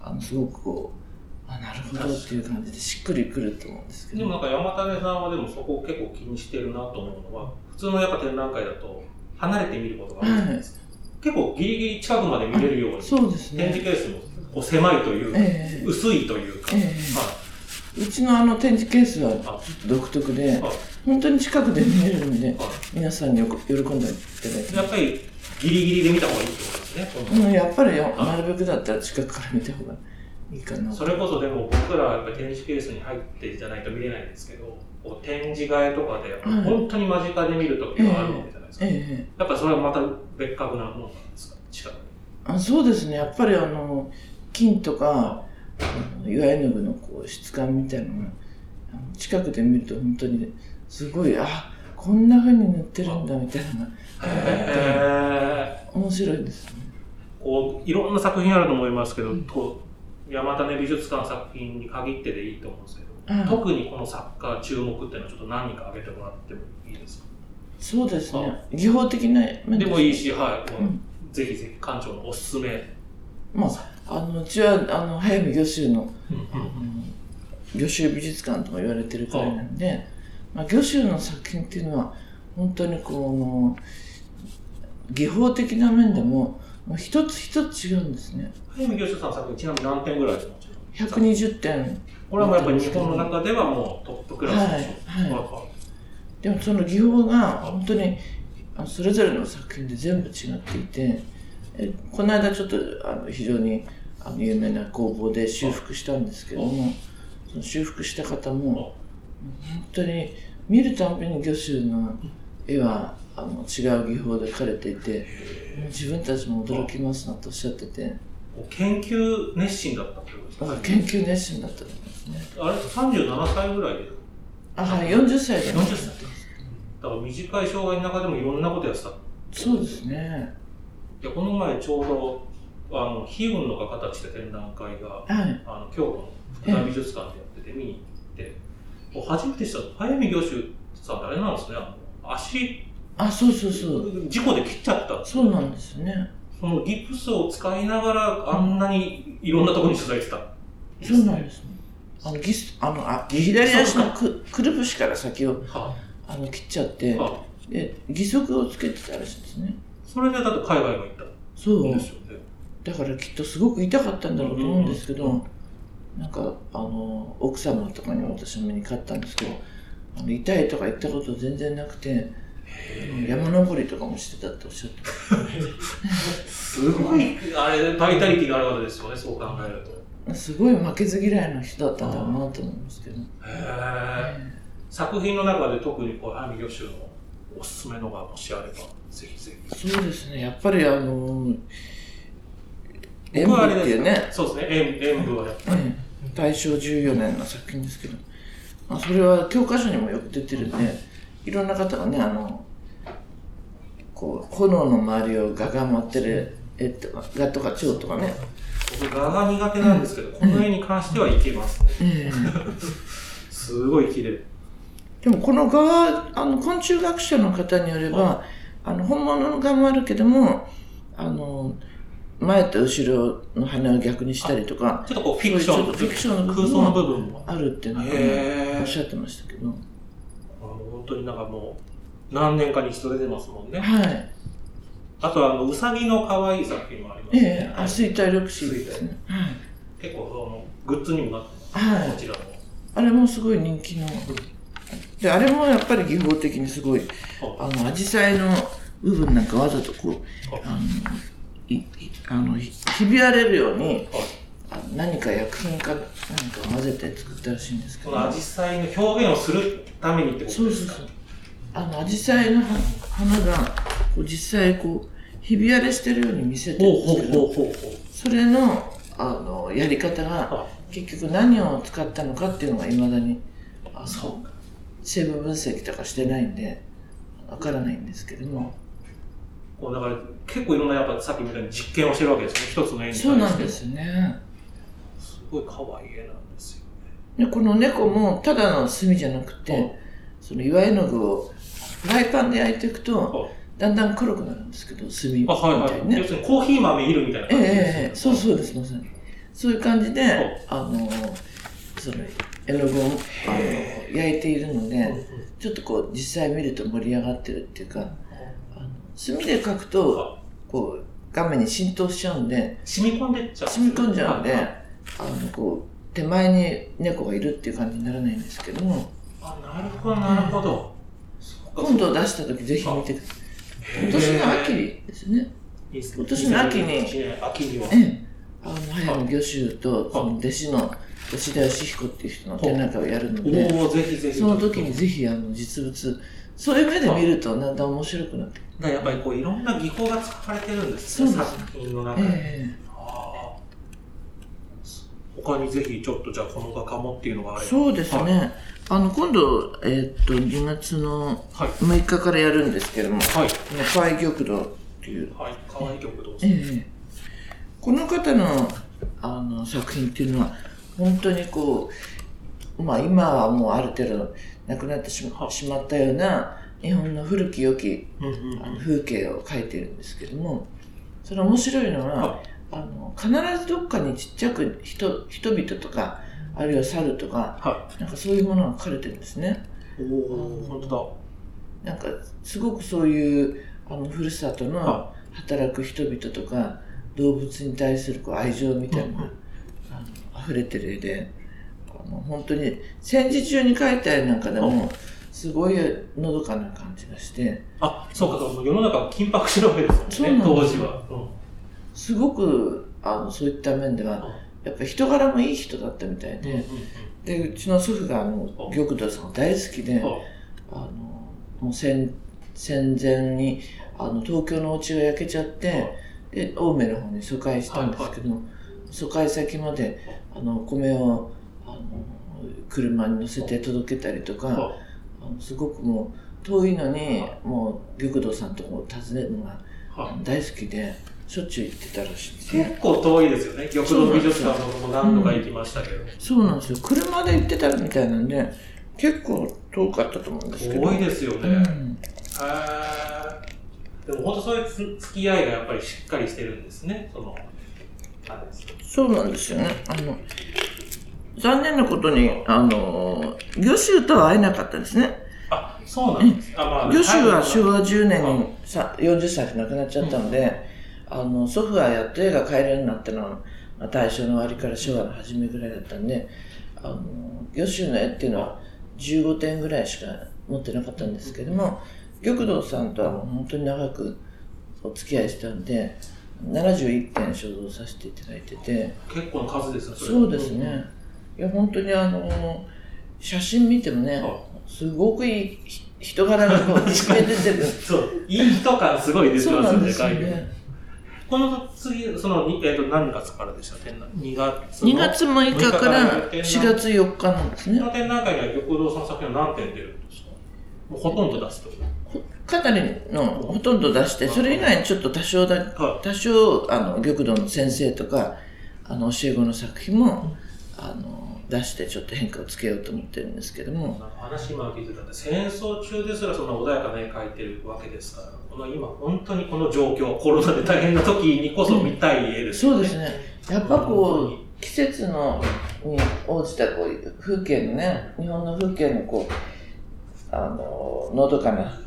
[0.00, 4.20] あの、すごくこう、あ、なるほどっていう感じでしっくりくると思うんですけど。
[4.20, 9.02] でもなんか山種さんはでもそこを結構気にしてるなと思うのは、普通のやっぱ展覧会だと
[9.38, 10.80] 離れて見ることが多いじゃないですか。
[11.22, 13.84] 結構ギリギリ近くまで見れるように、そうです展示ね。
[13.84, 14.18] ケースも
[14.52, 16.82] こう狭いというか、ええ薄いというか、ええ
[17.16, 17.40] は
[17.98, 20.62] うちのあの展示ケースはあ独特で
[21.04, 22.56] 本当に近くで見えるんで、はい
[22.92, 24.76] 皆さんによく喜んでいただいて。
[24.76, 25.20] やっぱり
[25.60, 27.46] ギリギリで見た方がいいってことですね。
[27.46, 29.94] うん、やっぱりよなるべくだったら近くから見た方が
[30.52, 30.92] いいかな。
[30.92, 38.86] それこそでも僕らはやっぱり展示ケースに入ってじゃないと見れないんですけど、こう展示会とかでやっぱり本当に間近で見るときがあるわけじゃないですか。
[38.86, 40.00] ええやっぱりそれはまた
[40.36, 41.56] 別格なものなんですか？
[41.70, 41.98] 近くに。
[42.44, 44.10] あそうですね、やっぱりあの
[44.52, 45.44] 金とか、
[46.26, 48.30] 岩絵の具のこう質感みたいなの
[49.16, 50.52] 近くで見ると本当に
[50.88, 53.88] すごい、あこんな風に塗ってるんだみたいな
[55.94, 56.72] 面白いですね。
[57.40, 59.80] ーこういろんな作品あると思いますけど、と
[60.28, 67.24] 山種美術館の作品に限ってでいいと思うんですけど、あ特にこの作家注目っていうのはちょっと何人か挙げてもらってもいいですか？
[67.78, 71.00] そうですね、技法的な面でもいいし、はい、うん。
[71.32, 72.92] ぜひぜひ館長のおすすめ。
[73.54, 73.70] まあ、
[74.16, 76.70] あのうちはあの早見御舟のうんうんあの
[77.74, 80.06] 御舟美術館とも言われてるくらいなんで、
[80.52, 82.14] まあ、御舟の作品っていうのは
[82.56, 86.60] 本当にこう技法的な面でも
[86.98, 88.52] 一つ一つ違うんですね。
[88.76, 90.52] 早見義さんの作品ちなみに何点ぐらいですか
[90.96, 95.32] ？120点これはもうやっぱり日本の中ではもうトップクラスでしょはいはい。
[95.32, 95.66] は
[96.40, 98.16] でもその技法が本当に
[98.86, 101.22] それぞれの作品で全部違っていて
[101.76, 103.84] えこの間ちょっとあの非常に
[104.24, 106.92] あの有名な工房で修復したんですけども
[107.50, 108.94] その修復した方も本
[109.92, 110.32] 当に
[110.68, 112.14] 見るたんびに御舟の
[112.66, 115.26] 絵はあの違う技法で描かれていて
[115.88, 118.14] 自分たちも驚きますなとおっしゃってて。
[118.68, 120.64] 研究熱心だったってことですか？
[120.66, 121.84] だから研究熱心だった
[122.60, 124.08] あれ37歳ぐらいで
[124.76, 126.08] あはい40歳で40歳。
[127.02, 129.10] だから短い障害の中でもいろんなことやってた。
[129.52, 130.54] そうですね。
[131.22, 132.48] いやこの前ちょうど
[132.90, 135.62] あの悲運の画家たちで展覧会がはい。
[135.66, 138.56] あの京都の福田美術館でやってて見に行って、
[139.14, 140.56] もう初めて知ったの早見義手
[140.94, 142.84] さんってあれなんですねあの足。
[143.16, 144.28] あそうそうそう。
[144.28, 145.24] 事故で切っちゃった。
[145.24, 146.30] そうなんですよね。
[146.58, 150.36] そのギプスを使いながらあんなにいろんなところに取材してた。
[150.36, 150.40] ん
[151.00, 151.70] ですねそうなんですね
[152.22, 155.94] あのギスあのあ左足のくくるぶしから先をは
[156.28, 156.36] あ。
[156.36, 157.18] の切っちゃって
[157.68, 159.74] で義足をつけてたらしいんですね。
[160.04, 161.24] それでだって海外も行った。
[161.56, 161.86] そう。
[161.86, 162.36] んですよね。
[162.84, 165.42] だからきっとすごく痛かったんだろうと思うんですけど、うん
[166.18, 169.52] なんかあの奥様とかに私も見に買ったんですけど
[170.18, 172.30] あの痛いとか言ったこと全然なくて
[173.26, 175.02] 山登りとかもしてたっておっしゃって
[176.46, 179.99] すごいあれバイタリティがある方ですよねそう考えると
[180.34, 186.90] すごい負けず嫌いな人だったんだろうなと思いますけど、へえ作品の中で特にこう早見義手の
[187.58, 188.74] おすすめのがもしあれば
[189.10, 189.88] ぜひぜひ。
[189.88, 190.40] そうですね。
[190.42, 191.54] やっぱりあの
[193.32, 194.26] 演僕はあ舞っていうれですね。
[194.26, 195.00] ねそうですね。
[195.02, 195.80] 演演舞はやっぱり。
[195.82, 198.16] ええ大正14年の作品ですけど、
[198.88, 200.76] まあ、それは教科書にもよく出てるんで
[201.44, 202.64] いろんな方がねあの
[204.14, 208.34] こう炎の周りをガが回ってる絵とかガとか蝶とかね、
[208.98, 211.88] 僕画が苦手なんですけど、この絵に関してはいけますね。
[212.00, 212.32] ええ
[213.50, 214.42] すごい綺麗。
[215.20, 218.42] でもこの画はあの昆虫学者の方によれば
[218.84, 220.66] あの本物の画もあるけども
[221.16, 221.74] あの
[222.40, 229.66] 前と後ろの羽を逆にしたりとかちょっとこうフィクションフィクションの空想の部分もあるっていうのをおっしゃってましたけど。
[229.66, 229.78] なる
[230.58, 231.78] ほ本当になんかも
[232.30, 233.80] う、何年かに一度出てますもんね。
[233.80, 234.30] はい。
[235.22, 237.48] あとは、あの、うさぎの可愛い作品もありますえね。
[237.70, 239.18] えあ、衰退緑地ですね。
[239.26, 239.50] はい。
[240.00, 241.86] 結構、その、グッズにもなってます。
[241.86, 242.40] はいこちらも。
[242.94, 244.06] あれもすごい人気の。
[245.20, 247.02] で、あれもやっぱり技法的にすごい、
[247.58, 248.48] ああの、アジサイの
[249.02, 250.14] 部分なんかわざとこう、
[250.54, 250.78] ああの、
[251.68, 251.84] いい
[252.28, 254.08] あのひひび割れるように、
[254.70, 256.06] ああの何か薬品かなんか
[256.72, 258.10] 混ぜて作ったらしいんですけど。
[258.10, 260.92] このアジサイの表現をするためにってことですか？
[260.94, 261.08] そうそうそう。
[261.72, 262.78] あの、アジサイの花
[263.10, 263.58] 花が、
[264.14, 265.08] こう実際こう、
[265.40, 267.52] ひび割れしてるように見せてるんですけど。
[268.12, 273.40] それの、あの、やり方が、あ結局何を使ったのかっていうのがいまだに、
[273.94, 274.50] あのそうか。
[275.02, 276.82] 成分分析とかしてないんで、
[277.48, 278.74] わからないんですけども。
[279.80, 282.82] こうだから結構いろんなやっぱさっきみたいに実験をしてるわけですね。
[282.82, 283.28] 一つの絵に対して。
[283.28, 284.40] そうなんですよね。
[285.18, 286.84] すごい可愛い絵なんですよ
[287.38, 287.46] ね。
[287.46, 289.98] で、この猫もただの炭じゃなくて、
[290.40, 291.52] その岩絵の具を
[292.02, 295.46] フライパンで焼いていくと、だんだん黒くなるんですけど、炭み。
[295.46, 296.24] たいにね要。
[296.24, 299.06] するにコーヒー豆いるみたいなええ感じですよねええそうそうです、まさに。
[299.52, 300.22] そういう感じで、
[300.68, 301.10] あの、
[301.98, 302.16] その、
[302.66, 303.50] 絵の具をあ
[304.14, 305.26] の焼いているので、
[305.58, 310.38] ちょっとこう、実際見ると盛り上がってるっていうか、あの炭で描くと、
[310.68, 313.68] こう、画面に浸透しちゃうんで、染み込んでっちゃう。
[313.70, 314.62] 染み込んじゃうんで、はい
[315.18, 319.10] あの、こう、手前に猫がいるっていう感じにならないんですけども、
[319.42, 320.94] あ、なるほど、なるほど。
[321.74, 324.02] 今度出した時ぜひ見てください。
[324.02, 324.72] 今年の秋
[325.06, 325.50] ですね。
[325.92, 327.88] 今年の秋に2021年秋には。
[327.92, 328.24] ええ。
[328.62, 330.94] あの、早野御舟と、その弟子の
[331.30, 334.32] 吉田義彦っていう人の展覧会をやるので。
[334.32, 336.20] その時にぜひあの実物、
[336.56, 338.92] そういう目で見るとだんだん面白くなってくる。
[338.92, 342.26] やっぱりこういろんな技法が使われてるんですね、そうです作品の中に。
[342.30, 348.52] えあー他にぜひちょっとじゃあこの画家もっていうのがあればえそうですね。
[348.92, 351.68] あの、今度、えーっと、2月のはい。
[351.68, 353.48] 6日からやるんですけども、はい。
[353.94, 354.68] 河合玉堂っ
[355.00, 356.86] ていう、はい可愛い曲どうぞええ。
[357.80, 358.68] この方の
[359.22, 360.56] あの作品っていうのは、
[360.98, 361.88] 本当にこ
[362.78, 364.34] う、まあ今はもうある程度
[364.66, 368.08] なくなってしましまったような日本の古き良き
[368.80, 370.66] 風景を描いてるんですけども、
[371.22, 376.22] それ面白いのは、はあの必ずどっかにちっちゃく人人々とか、
[376.54, 379.64] あるいは猿とか、はなんかそういうものが描かれてるんですね。
[379.98, 381.16] いおお本当
[381.84, 382.06] なんか
[382.42, 386.80] すごくそういうあのふるさとのは働く人々とか
[387.16, 389.24] 動物に対するこう愛情みたいなのが、
[389.92, 390.00] あ
[390.38, 391.30] の溢れてる絵で
[391.88, 394.90] あの本当に戦時中に描いた絵なんかでも
[395.32, 395.74] すごい
[396.16, 397.44] のどかな感じがして
[397.80, 401.28] だあそうかそう世の中が緊迫してるわけですもんねそうなんです当時は、うん。
[401.94, 404.22] すごくあのそういった面では
[404.64, 406.64] やっぱ人柄もいい人だったみたいうんで
[407.24, 409.94] でうちの祖父がもう玉堂さんが大好きで。
[409.94, 410.40] うん。
[410.72, 410.88] あの
[411.60, 412.12] もう戦
[412.54, 413.60] 戦前に
[413.98, 415.92] あの東京のお家が焼けちゃって、
[416.30, 418.40] で青梅の方に疎開したんですけど、
[418.90, 419.98] 疎開先まで
[420.34, 421.30] あのお米を
[421.66, 421.80] あの
[422.68, 424.76] 車に乗せて届けたりとか、は
[425.20, 430.94] あのすごくもう遠いのにもう玉堂さんのところを訪ねるのがは大好きで
[431.30, 432.64] しょっちゅう行ってたらしいんですね。
[432.70, 433.68] 結構遠いですよね。
[433.68, 436.78] 玉堂美術館も何度か行きましたけど、そうなんですよ。
[436.82, 438.52] 車で行ってたみたいなんで
[438.96, 440.80] 結構遠かったと思うんですけど。
[440.80, 441.98] 多いですよね、へうん。
[442.42, 447.12] えでも本当そういうつ付き合いがやっぱりしっかりしてるんですね。
[447.12, 447.36] その
[448.82, 449.68] そうなんですよね。
[449.88, 450.18] あの、
[451.38, 455.16] 残念なことに、あの、魚州とは会えなかったですね。
[455.48, 456.52] あそうなんです。
[456.56, 460.69] あ、まあ、魚州は昭和和10年にさ40歳で亡くなっちゃったので、
[461.10, 463.30] あの、祖父がやっと絵が買えるようになったのは、
[463.78, 466.28] まあ、大正の終わりから昭和の初めぐらいだったんで、
[466.76, 467.02] あの、
[467.52, 468.60] 魚州の絵っていうのは
[468.98, 470.06] 15点ぐらいしか
[470.48, 471.80] 持ってなかったんですけども、
[472.22, 474.16] 玉堂さんとはもう本当に長く
[474.82, 475.96] お付き合いしたんで、
[476.46, 480.84] 71点所蔵させていただいてて、結構な数ですねれそうですね。
[481.38, 482.64] いや、本当にあの、
[483.18, 487.64] 写真見てもねは、すごくいいひ人柄がこう、いっぱい出てる。
[487.64, 490.59] そういい人感すごい出てそうますよねなんでね。
[491.30, 493.76] この次その、にえー、と何月からでした？
[493.76, 494.84] 展覧2月。
[494.84, 497.78] の2月6日から展覧4月4日なんですね。
[497.78, 497.92] この。
[497.92, 500.30] 展覧会には玉堂さんの作品は何点出るんですか？
[500.90, 501.70] もうほとんど出すと。
[502.46, 508.34] かなりのほとんど出して、それ以外にちょっと多少だ、は多少、あの、玉堂の先生とか、
[508.84, 510.36] あの、教え子の作品も、
[510.76, 523.20] あの、出してちょっと変化をつけようと思ってるんですけども、話今聞いてたんで戦争中ですらそんな穏やかな絵描いてるわけですからこの今本当にこの状況コロナで大変な時にこそ見たい絵ですよね、そうですね。
[523.48, 525.42] やっぱこう、季節の
[525.84, 531.80] に応じたこういう風景のね、日本の風景のこう、あののどかな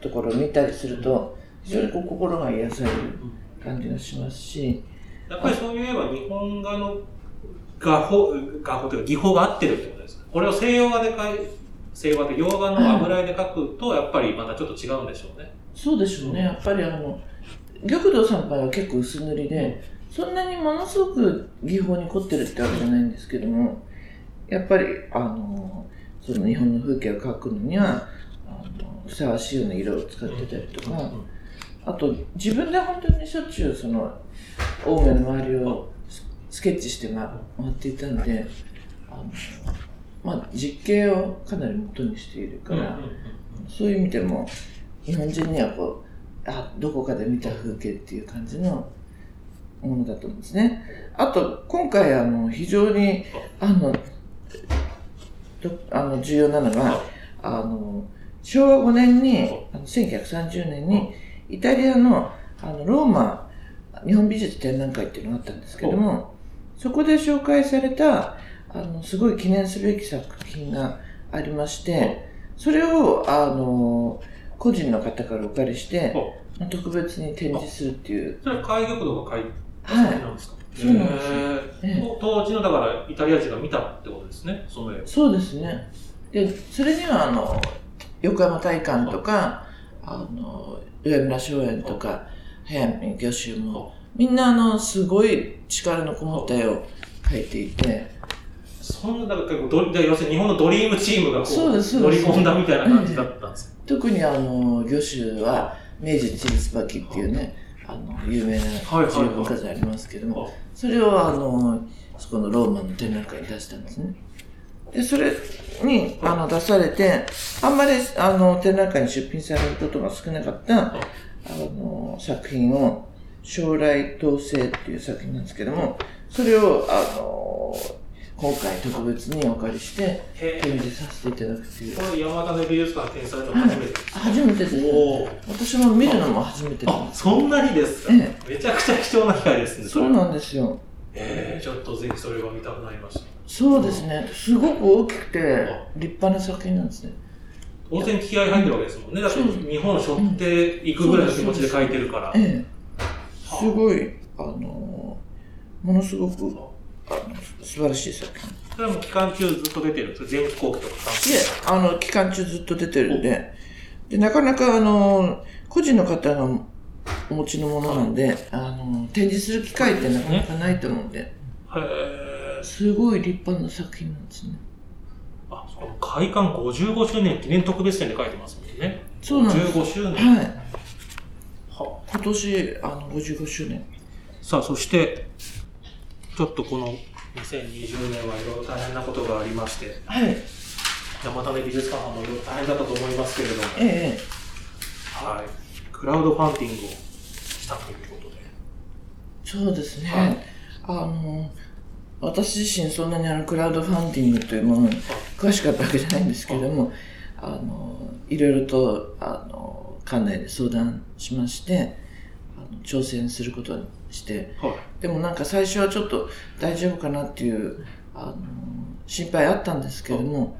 [0.00, 2.96] ところを見たりすると非常にこう心が癒される
[3.62, 4.82] 感じがしますし。
[5.28, 6.98] やっぱりそういえば日本画の
[7.80, 10.24] 画法画法というか技法が合ってるってことですか？
[10.32, 11.12] これを西洋画で
[11.92, 16.40] 西洋画で洋画の油絵で描くとやっぱりまたちょっと違うんでしょうね、そうでしょうね。
[16.40, 17.20] やっぱりあの
[17.86, 23.82] 玉堂さんは結構薄塗りで、そんなにものすごく技法に凝ってるってわけじゃないんですけども
[24.48, 25.86] やっぱりあの
[26.22, 28.08] その日本の風景を描くのには
[28.48, 31.12] あのふさわしいような色を使ってたりとか、
[31.84, 34.18] あと自分で本当にしょっちゅうその
[34.84, 35.92] 青梅の周りを
[36.50, 38.46] スケッチして回っていたんで
[39.10, 39.24] あの、
[40.24, 42.98] まあ、実景をかなり元にしているから、
[43.68, 44.48] そういう意味でも
[45.06, 46.04] 日本人にはこ
[46.46, 48.88] うあどこかで見た風景っていう感じの
[49.80, 50.82] ものだと思うんですね。
[51.14, 53.24] あと今回あの非常に
[53.60, 53.94] あの
[55.90, 57.00] あの重要なのが
[57.42, 58.04] あの
[58.42, 61.12] 昭和5年にあの1930年に
[61.48, 63.50] イタリアのあのローマ
[64.06, 66.34] 日本美術展覧会っていうのがあったんですけども
[66.76, 68.36] そこで紹介された
[68.68, 71.00] あのすごい記念すべき作品が
[71.32, 74.20] ありましてそれをあの
[74.58, 76.14] 個人の方からお借りして
[76.58, 78.38] まあ特別に展示するっていう。
[78.42, 79.44] それは海玉堂が描い
[79.82, 81.60] たなんですか、そうなんですへー。
[81.82, 82.00] ええ。
[82.00, 85.88] と当時のだからイタリア人が見たってことですねその絵をそうですね。
[86.32, 87.60] で、それには、あの、
[88.20, 89.66] 横山大観とか、
[90.02, 92.26] あの、上村松園とか、
[92.64, 96.84] 早見御舟も、みんな、あの、すごい力のこもった絵を
[97.22, 98.15] 描いていて、
[98.92, 111.80] そんなだか要するに日本のドリームチームがこそう乗り込んだみたいな感じだったんです 特にあの、御舟は、明治地理椿っていうね、あの、有名なはいはい重文化財ありますけども、よそれをあの、
[112.16, 114.14] そこのローマの展覧会に出したんですね。
[114.92, 115.32] で、それ
[115.82, 117.26] にあの出されて、
[117.62, 120.98] あんまりあの展覧会に出品されることが少なかったあ
[121.58, 123.08] の作品を、
[123.42, 127.74] 将来統制っていう作品なんですけども、それをあの
[128.36, 131.96] 今回特別にお借りしてへ展示させていただくっていう。
[131.96, 134.76] これ山種美術館展されたの初めてです初めてです。
[134.76, 136.88] おー私も見るのも初めてです。
[136.90, 140.78] あそんなにですか、えめちゃくちゃ貴重な機会ですねそうなんですよ。
[141.14, 144.28] えー、ちょっとぜひそれが見たくなりましたそうですね。
[144.30, 147.14] すごく大きくて立派な作品なんですね。
[147.88, 152.64] 当然気合入ってるわけですもんねだって日本を背負っていくぐらいの気持ちで描いてるから、ええ。
[153.48, 155.16] すごい、あの、
[155.82, 156.75] ものすごく、
[157.62, 158.50] 素晴らしい作品。
[158.74, 160.08] それはもう期間中ずっと出てる？
[160.08, 163.52] んですか前期後期とかいえ、あの、期間中ずっと出てるんで、
[164.08, 166.66] で、なかなか、あの、個人の方の
[167.30, 171.32] お持ちのものなんで、あの、展示する機会ってなかなかないと思うんで、へ
[172.60, 174.58] えすごい立派な作品なんですね。
[175.50, 179.78] あそう開館55周年記念特別展で書いてますもんねそうなんです。
[179.78, 180.46] 55周年はい。
[181.70, 183.84] は今年、あの、55周年。
[184.42, 185.28] さあそして
[186.36, 186.88] ちょっとこの
[187.36, 190.36] 2020年はいろいろ大変なことがありましてはい。
[191.24, 195.24] 山種美術館もいろいろ大変だったと思いますけれども、ええ。
[195.24, 195.46] はい、
[195.90, 198.36] クラウドファンディングをしたということで
[199.44, 200.10] そうですね。
[200.10, 200.36] はい
[200.88, 201.50] あの、
[202.20, 204.96] 私自身そんなにあのクラウドファンディングというものに
[205.38, 206.92] 詳しかったわけじゃないんですけれども、
[207.38, 211.96] あの、いろいろと、あの、館内で相談しまして、
[212.56, 216.28] あの挑戦することにして、はいでもなんか最初はちょっと
[216.60, 218.36] 大丈夫かなっていう、あの、
[219.06, 220.58] 心配あったんですけれども、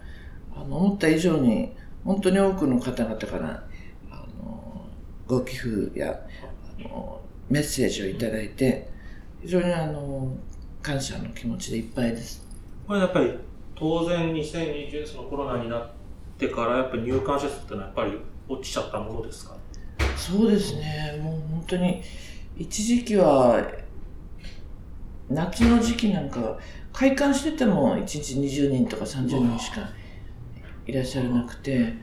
[0.55, 1.73] あの、思った以上に、
[2.05, 3.65] 本当に多くの方々から、
[4.11, 4.85] あの、
[5.27, 6.21] ご寄付や、
[6.79, 8.89] あの、メッセージをいただいて、
[9.43, 10.37] 非常にあの、
[10.83, 12.47] 感謝の気持ちでいっぱいです。
[12.87, 13.37] これやっぱり
[13.75, 15.91] 当然2020そのコロナになっ
[16.39, 18.13] てからやっぱり入館者数ってのはやっぱり
[18.49, 19.57] 落ちちゃったものですか？
[20.17, 22.01] そうですね、もう本当に、
[22.57, 23.61] 一時期は、
[25.31, 26.59] 夏の時期なんかは、
[26.93, 29.81] 開館してても1日20人とか30人しか
[30.87, 31.95] いらっしゃらなくて、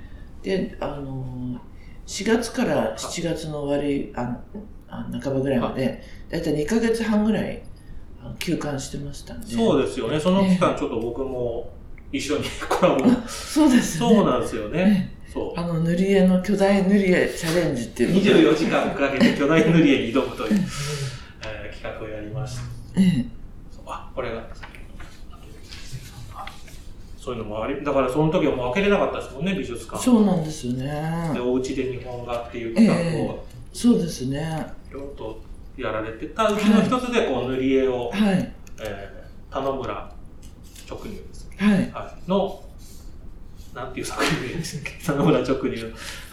[0.41, 1.59] で、あの、
[2.05, 4.37] 4月から7月の終わり、あ
[4.89, 7.63] あ半ばぐらいまで、だいたい2ヶ月半ぐらい
[8.39, 9.55] 休館してましたんで。
[9.55, 10.19] そうですよね。
[10.19, 11.71] その期間ちょっと僕も
[12.11, 13.05] 一緒に コラボ。
[13.27, 14.09] そうですね。
[14.09, 15.13] そうなんですよね。
[15.33, 15.59] そう。
[15.59, 23.25] あの塗り絵の巨大塗り絵チャレンジっていうのが24時間かけて巨大塗り絵に挑むという、えー企画をやりましたええ
[23.71, 24.47] そうあこれが
[26.35, 26.45] あ
[27.17, 31.39] そういうのもありだからその時はもう開けれなかったですもんね美術館そうなんですよでね。
[31.39, 34.37] お家で日本画っていう企画をそうですね。
[34.89, 35.41] いろいろと
[35.77, 38.53] やられてたうちの一つでこう塗り絵を、はい。
[38.81, 40.11] えー田野村
[40.89, 41.91] 直入です、はい。
[41.91, 42.63] はい、の
[43.75, 44.97] なんていう作品でしたっけ？
[45.05, 45.89] 佐野村直流の、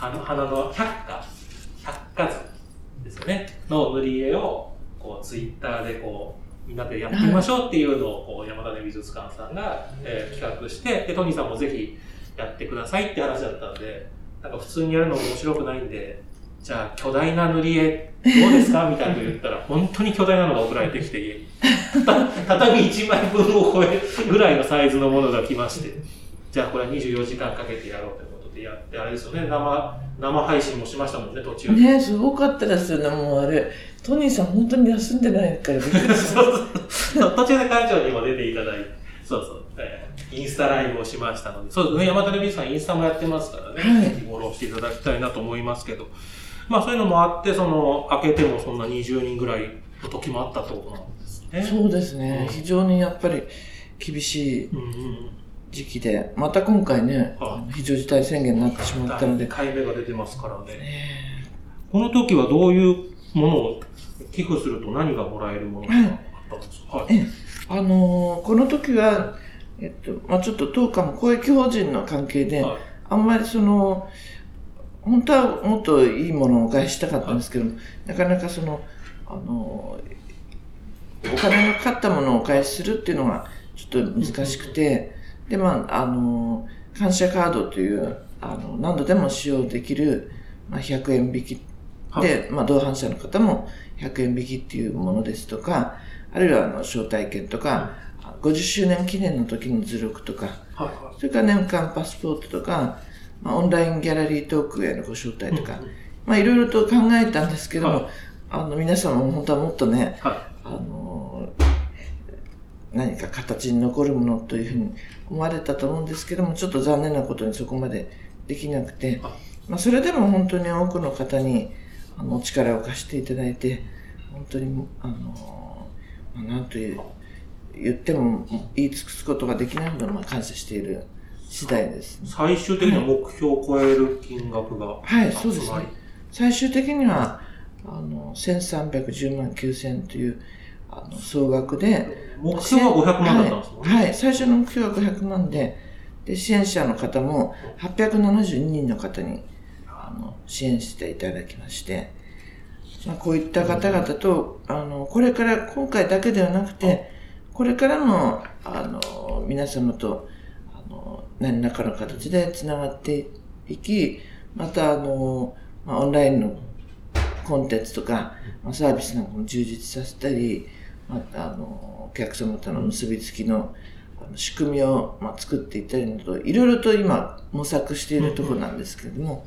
[0.07, 1.25] あの、花の百科、
[1.85, 2.39] 百科図
[3.05, 3.61] ですよね。
[3.69, 6.40] の塗り絵を、こう、ツイッターでこう、
[6.71, 11.99] みんなでやってみましょうっていうのを、こう、山田美術館さんが、えー企画して、で、トニーさんもぜひ
[12.37, 14.09] やってくださいって話だったんで、
[14.41, 16.23] なんか普通にやるの面白くないんで、
[16.63, 21.41] じゃあ巨大な塗り絵どうですかみたいなこと言ったら、本当に巨大なのが送られてきて、
[22.47, 25.95] 畳1枚分を超えるぐらいのサイズのものが来まして、
[26.53, 31.81] じゃあこれは24時間かけてやろうということでやって、あれですよね、生、生配信もしましたもんね、途中で。
[31.81, 33.71] ねすごかったですよね、もうあれ。
[34.11, 36.69] トニーさん本当に休んでないからびっくりしましそう。
[36.91, 38.91] そう途中で館長にも出ていただいて、
[39.25, 44.11] そうそう、えーインスタライブをしましたので、そうですね、山田レビさんインスタもやってますからね、はい。
[44.11, 46.09] フォローしていただきたいなと思いますけど、
[46.69, 49.71] まあそういうのもあって、その、開けてもそんな20人ぐらい
[50.03, 51.63] の時もあったってことなんですね。
[51.63, 51.67] た。
[51.67, 53.43] そうですね、非常にやっぱり
[53.99, 55.31] 厳しいうんうん。
[55.73, 57.73] 時期で、また今回ね、はい。
[57.75, 59.09] 非常事態宣言になってしうん。
[59.09, 60.79] まったので、回目が出てますからね。
[60.79, 61.47] ね
[61.91, 63.81] この時はどういうものを
[64.33, 66.03] 寄付すると何がもらえるものがあっ
[66.51, 67.27] たんですか、はい、ええ。
[67.69, 69.37] あのーこの時は、
[69.81, 72.79] えっと、まあちょっと当館も公益法人の関係で、はい。
[73.11, 74.09] あんまりその、
[75.03, 77.67] 本当はもっといいものをお返ししたかったんですけど、
[78.07, 78.81] なかなかその、
[79.27, 79.99] あの、
[81.25, 85.15] お金のかかったものをお返しするっていうのがちょっと難しくて、
[85.49, 90.31] で、まあ、あの、感謝カードという、あの、何度でも使用できる、
[90.69, 91.63] まあ、100円引き
[92.21, 93.69] で、まあ、同伴者の方も
[93.99, 95.97] 100円引きっていうものですとか、
[96.33, 97.93] あるいはあの招待券とか、
[98.43, 102.99] 50周年記念の時の図録とか、はいはそれから年間パスポートとか、
[103.43, 105.57] まあ、オンラインギャラリートークへのご招待い。
[105.57, 105.91] とか、うんうん。
[106.27, 108.07] まあいろいろと考えたんですけども、はい。
[108.51, 111.49] あの皆様も本当はもっとね、はあの
[112.93, 114.95] 何か形に残るものというふうに
[115.31, 118.11] 思われたと思うんですけども、ちょっと残念なことにそこまで
[118.47, 119.33] できなくてはい、
[119.69, 121.71] まあそれでも本当に多くの方に
[122.21, 123.83] あのお力を貸していただいて、
[124.31, 125.89] 本当に、あの、
[126.35, 127.01] まあ、なんという、
[127.75, 131.05] 言っても言い尽くすことができないほどまあ感謝している
[131.49, 132.27] 次第ですい。。
[132.27, 135.87] 最終的には目標を超える金額がはい、そうですね。
[136.31, 137.41] 最終的には、
[137.87, 140.43] あの、1310万9000円という、
[140.91, 143.95] あの、総額で、目標は500万だったんですもんね。
[143.95, 145.79] はい、はい、最初の目標は500万で、
[146.27, 149.43] で、支援者の方も872人の方に、
[150.51, 152.11] 支援していただきまして、
[153.07, 157.09] まあ、こういった方々と、あの、これから、今回だけではなくて、
[157.55, 160.29] これからも、あの、皆様と、
[160.75, 163.29] あの、何らかの形でつながって
[163.69, 164.19] いき、
[164.57, 166.59] また、あの、まあ、オンラインの
[167.45, 168.35] コンテンツとか、
[168.65, 170.67] まあ、サービスなんかも充実させたり、
[171.09, 173.73] また、あの、お客様との結びつきの
[174.35, 179.47] 仕組みを、まあ、作っていったりなど、いろいろと今模索しているところなんですけれども、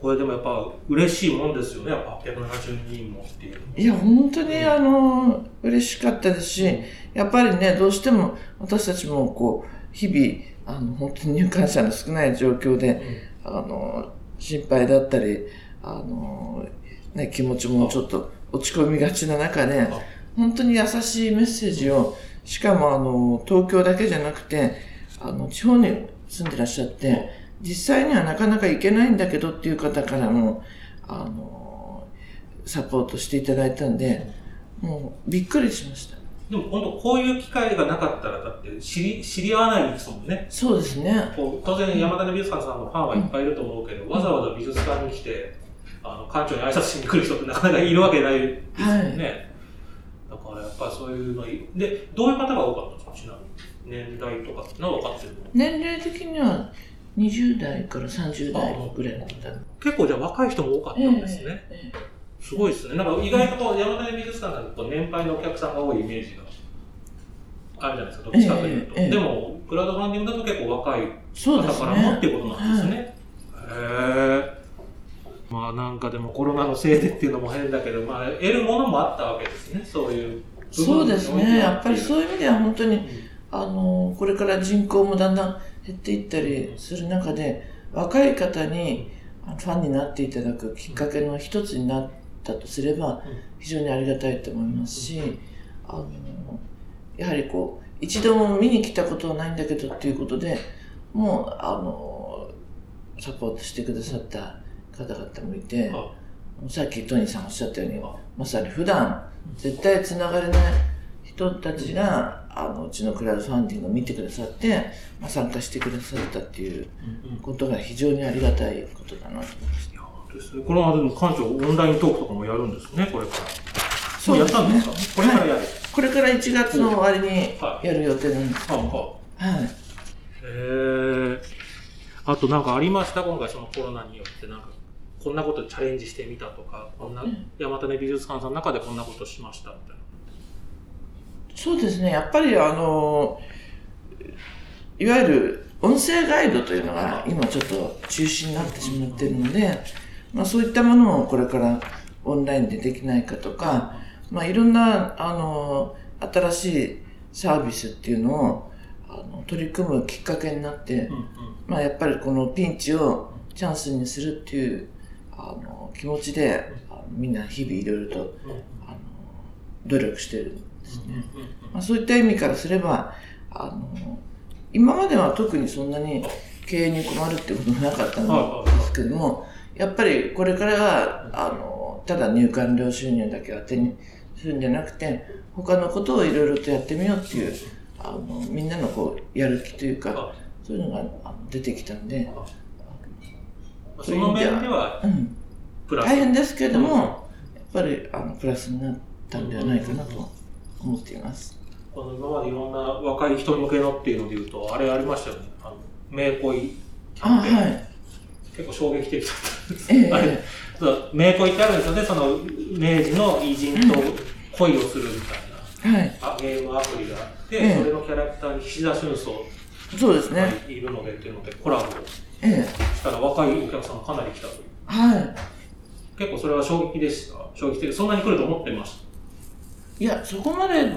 [0.00, 1.90] これでもやっぱ嬉しいもんですよね。
[1.90, 3.60] やっぱ870人もっていう。
[3.76, 6.78] いや、本当にあの、嬉しかったですし、
[7.12, 15.46] やっぱりね、どうしても私たちもこう、日々、あの、本当に入館者の少ない状況で、あの、心配だったり、
[15.82, 16.66] あの、
[17.14, 19.86] ね、気持ちもちょっと落ち込みがちな中で、
[20.34, 24.76] 本当に優しいメッセージを、しかもあの、東京だけじゃなくて、
[25.20, 27.28] あの、地方に住んでらっしゃって、
[27.60, 30.62] 実際にはなかなか行けないんだけどっていう方からも、
[31.06, 32.06] あの、
[32.64, 34.30] サポートしていただいたんで、
[34.80, 36.16] もうびっくりしました。
[36.50, 40.46] でも本当こういう機会がなかったらだって知り知り合わないですもんね。
[40.50, 41.32] そうですね。
[41.36, 45.54] こう当然山田美術館さんのファンはいっぱいいると思うけど、わざわざ美術館に来て、
[46.02, 49.48] あの館長に挨拶しに来る人ってなかなかいるわけないですもんね。
[50.28, 53.28] だからやっぱそういうのいで、どういう方が多かったんですか？
[53.28, 53.38] ちな
[53.84, 54.00] みに。
[54.08, 55.38] 年代とかってのは分かってるの？
[55.54, 56.72] 年齢的には
[57.18, 59.30] 20代から30代ぐらいの方。
[59.80, 61.66] 結構じゃあ若い人も多かったんですね。
[61.70, 62.10] ええ
[62.40, 62.96] すごいですね。
[62.96, 66.42] なんか意外とこう山田美術館なんてこう年配のお客さんが多いイメージが
[67.80, 68.94] あるじゃないですか、どっちかというと。
[68.94, 72.32] でも、クラウドファンディングだと結構若い方からもってね。
[72.32, 72.96] いうことなんですね。
[72.96, 73.14] へ
[73.70, 74.60] え。
[75.50, 80.42] まあなんかでもコロナのせいでっていうのも変だけど、まあ得るものもあったわけですね、そういう。
[80.70, 81.58] そうですね。
[81.58, 83.08] やっぱりうそういう意味では本当に、ん。
[83.50, 89.10] あの、これから人口もだんだん減っていったりする中で、若い方に
[89.44, 92.10] ファンになっていただくきっかけの一つになっ
[92.44, 93.22] たとすれば、
[93.58, 95.38] 非常にありがたいと思いますし、
[95.86, 96.06] あの、
[97.16, 100.58] やはりこう、一度も見に来たことはないんだけどっていうことで、
[101.12, 102.50] もう、あの、
[103.18, 104.56] サポートしてくださった
[104.96, 106.12] 方々もいて、あ。
[106.68, 109.26] ささっきトニーさんおっしゃったようにあ、まさに普段
[109.56, 110.74] 絶対つながれない
[111.24, 114.86] 人人たちが、あのうちのクラウドファンディングを見てくださって、
[115.20, 116.86] まあ、参加してくださったっていう
[117.40, 120.00] ことが非常にありがたいことだなと思いました。
[120.34, 120.62] ですね。
[120.64, 123.44] この後、館長、オンライントークとかもやるんですね、これから。
[124.20, 125.22] そうやったんですか？
[125.22, 128.78] これからやる、はい、これから1月の終わりにやる予定なんですけど。
[128.78, 129.52] はい。
[129.54, 129.68] はい、へ
[130.44, 131.42] え。
[132.26, 133.22] あとなんかありました？
[133.22, 134.68] 今回そのコロナによってなんか
[135.24, 137.24] こんなことチャレンジしてみたとか、こんな、
[137.58, 139.99] 山種美術館さんの中でこんなことしましたみたいな。
[141.62, 143.38] そうですね、やっぱりあの、
[144.98, 149.78] いわゆる音声ガイドというのが今ちょっと中心になってしまっているので、
[150.32, 151.78] まあそういったものをこれから
[152.24, 153.94] オンラインでできないかとか、
[154.30, 155.96] まあいろんな、あの、
[156.32, 156.98] 新しい
[157.30, 158.72] サービスっていうのを
[159.06, 161.26] あの取り組むきっかけになって、うんうん、
[161.66, 164.88] まあやっぱりこのピンチをチャンスにするっていう
[165.36, 166.72] あの気持ちで
[167.10, 168.34] みんな日々いろいろと
[168.86, 168.96] あの
[169.84, 171.24] 努力してるんですね。
[171.72, 173.14] まあ、そういった意味からすれば
[173.50, 174.18] あの
[174.72, 176.24] 今までは特にそんなに
[176.66, 183.96] 経営に困るってこともなかったんですけどもやっぱりこれからはあのただ入館料収入だけ当てに
[184.36, 187.54] するんじゃなくて他のことをいろいろとやってみようっていう
[187.98, 190.32] あのみんなのこうやる気というか
[190.62, 192.30] そういうのが出てきたんで。
[194.02, 195.36] その面では、うん、
[195.90, 200.30] 大変ですけれども、やっぱりあのプラスになったんではないかなと
[200.82, 201.58] 思っています。
[201.94, 205.48] あの今までいろんな若い人向けのっていうのでいうと、あれありましたよね。
[205.62, 205.76] あの
[206.10, 207.54] 名恋キャンペーン。
[207.56, 207.86] はい、
[208.56, 209.34] 結構衝撃的だっ
[209.66, 209.92] たんです。
[209.92, 210.38] えー、あれ
[211.12, 212.02] 名恋ってあるんですよね。
[212.04, 212.38] その
[212.78, 214.00] 明治の偉人と
[214.52, 215.34] 恋をするみた
[215.90, 219.30] いな、はい、あゲームアプリがあって、えー、それのキャラクターに菱田俊宗
[219.98, 220.64] そうですね。
[220.68, 222.22] いるのでっていうのでコラボし
[223.02, 224.62] たら若いお客さんかなり来たという。
[224.86, 225.34] はい。
[226.16, 227.38] 結構それは衝撃でした？
[227.54, 229.09] 衝撃的そんなに来ると思ってました？
[230.00, 230.90] いや、そこまで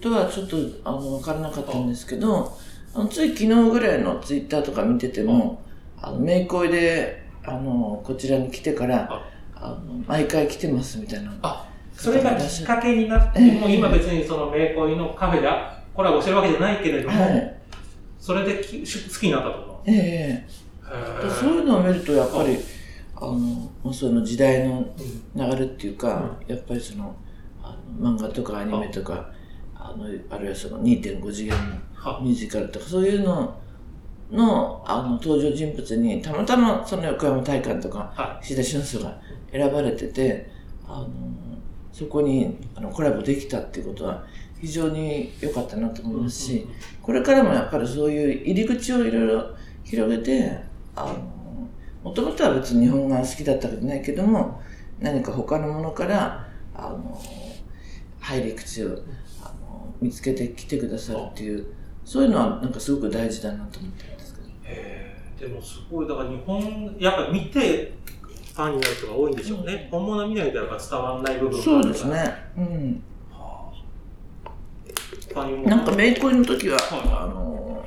[0.00, 2.58] とはちょっとあの分からなかったんですけど、
[2.94, 5.62] あのつい昨日ぐらいのツイッターとか見てても、
[6.00, 9.22] あの、名恋で、あの、こちらに来てから、あ。
[9.58, 11.34] の、毎回来てますみたいな。
[11.42, 15.48] あ、それがきっかけになって、えー、もう今別にその名恋のカフェで
[15.94, 17.56] コラボしてるわけじゃないけれども、はい、
[18.20, 19.82] それでき好きになったと？
[19.86, 20.48] ええ。
[21.40, 22.58] そういうのを見るとやっぱり
[23.16, 24.86] あのその時代の
[25.34, 27.16] 流れっていうか、やっぱりその
[28.00, 29.30] 漫画とかアニメとか
[29.74, 33.58] あのあるいはその2.5次元のミュージカルとかそういうの
[34.30, 39.20] のあの登場人物にたまたまその横山大観とか石田俊介が
[39.52, 40.50] 選ばれてて
[40.88, 41.08] あの
[41.92, 44.24] そこにあのコラボできたっていうことは
[44.60, 46.66] 非常に良かったなと思いますし、
[47.02, 50.60] これからもやっぱりそういう入り口をいろいろ広げて、
[50.94, 51.68] あの、
[52.02, 54.60] もともとは別に日本が好きだったわけじゃないけども、
[54.98, 57.20] 何か他のものから、あの、
[58.26, 58.98] 入り口を
[59.40, 61.64] あの見つけてきてくださるっていう、
[62.04, 64.48] そういうのはなんかすごく大事だなと思ってるんですけど。
[64.64, 67.92] へでもすごい、だから日本、やっぱ見て、
[68.52, 69.74] ファンになる人が多いんでしょうね。
[69.74, 72.34] うん、本物見ないとやっぱ伝わらない部分がそうですね。
[72.56, 73.02] うん。
[73.30, 73.72] は
[75.36, 77.84] あ、なんか、メイコイの時は、はい、あの、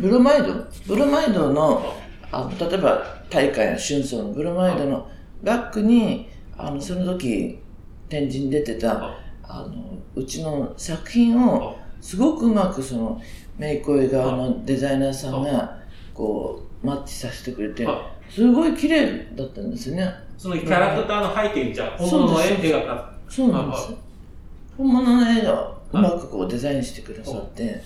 [0.00, 0.54] ブロマイド？
[0.86, 1.96] ブロマイドの
[2.30, 5.10] あの例えば大会や春草のブロマイドの
[5.42, 7.58] バックにあのその時
[8.08, 9.62] 展示に出てたあ。
[9.62, 13.22] のうちの作品をすごくうまくその
[13.56, 15.78] メイコイ側のデザイナーさんが
[16.12, 17.86] こうマッチさせてくれて
[18.28, 20.12] すごい綺麗だったんですよね。
[20.36, 23.94] そのキャラクターの背景にじゃあ本物の絵がそうなんです。
[24.76, 27.82] 本物の絵がうまくこうデザインしてくださって、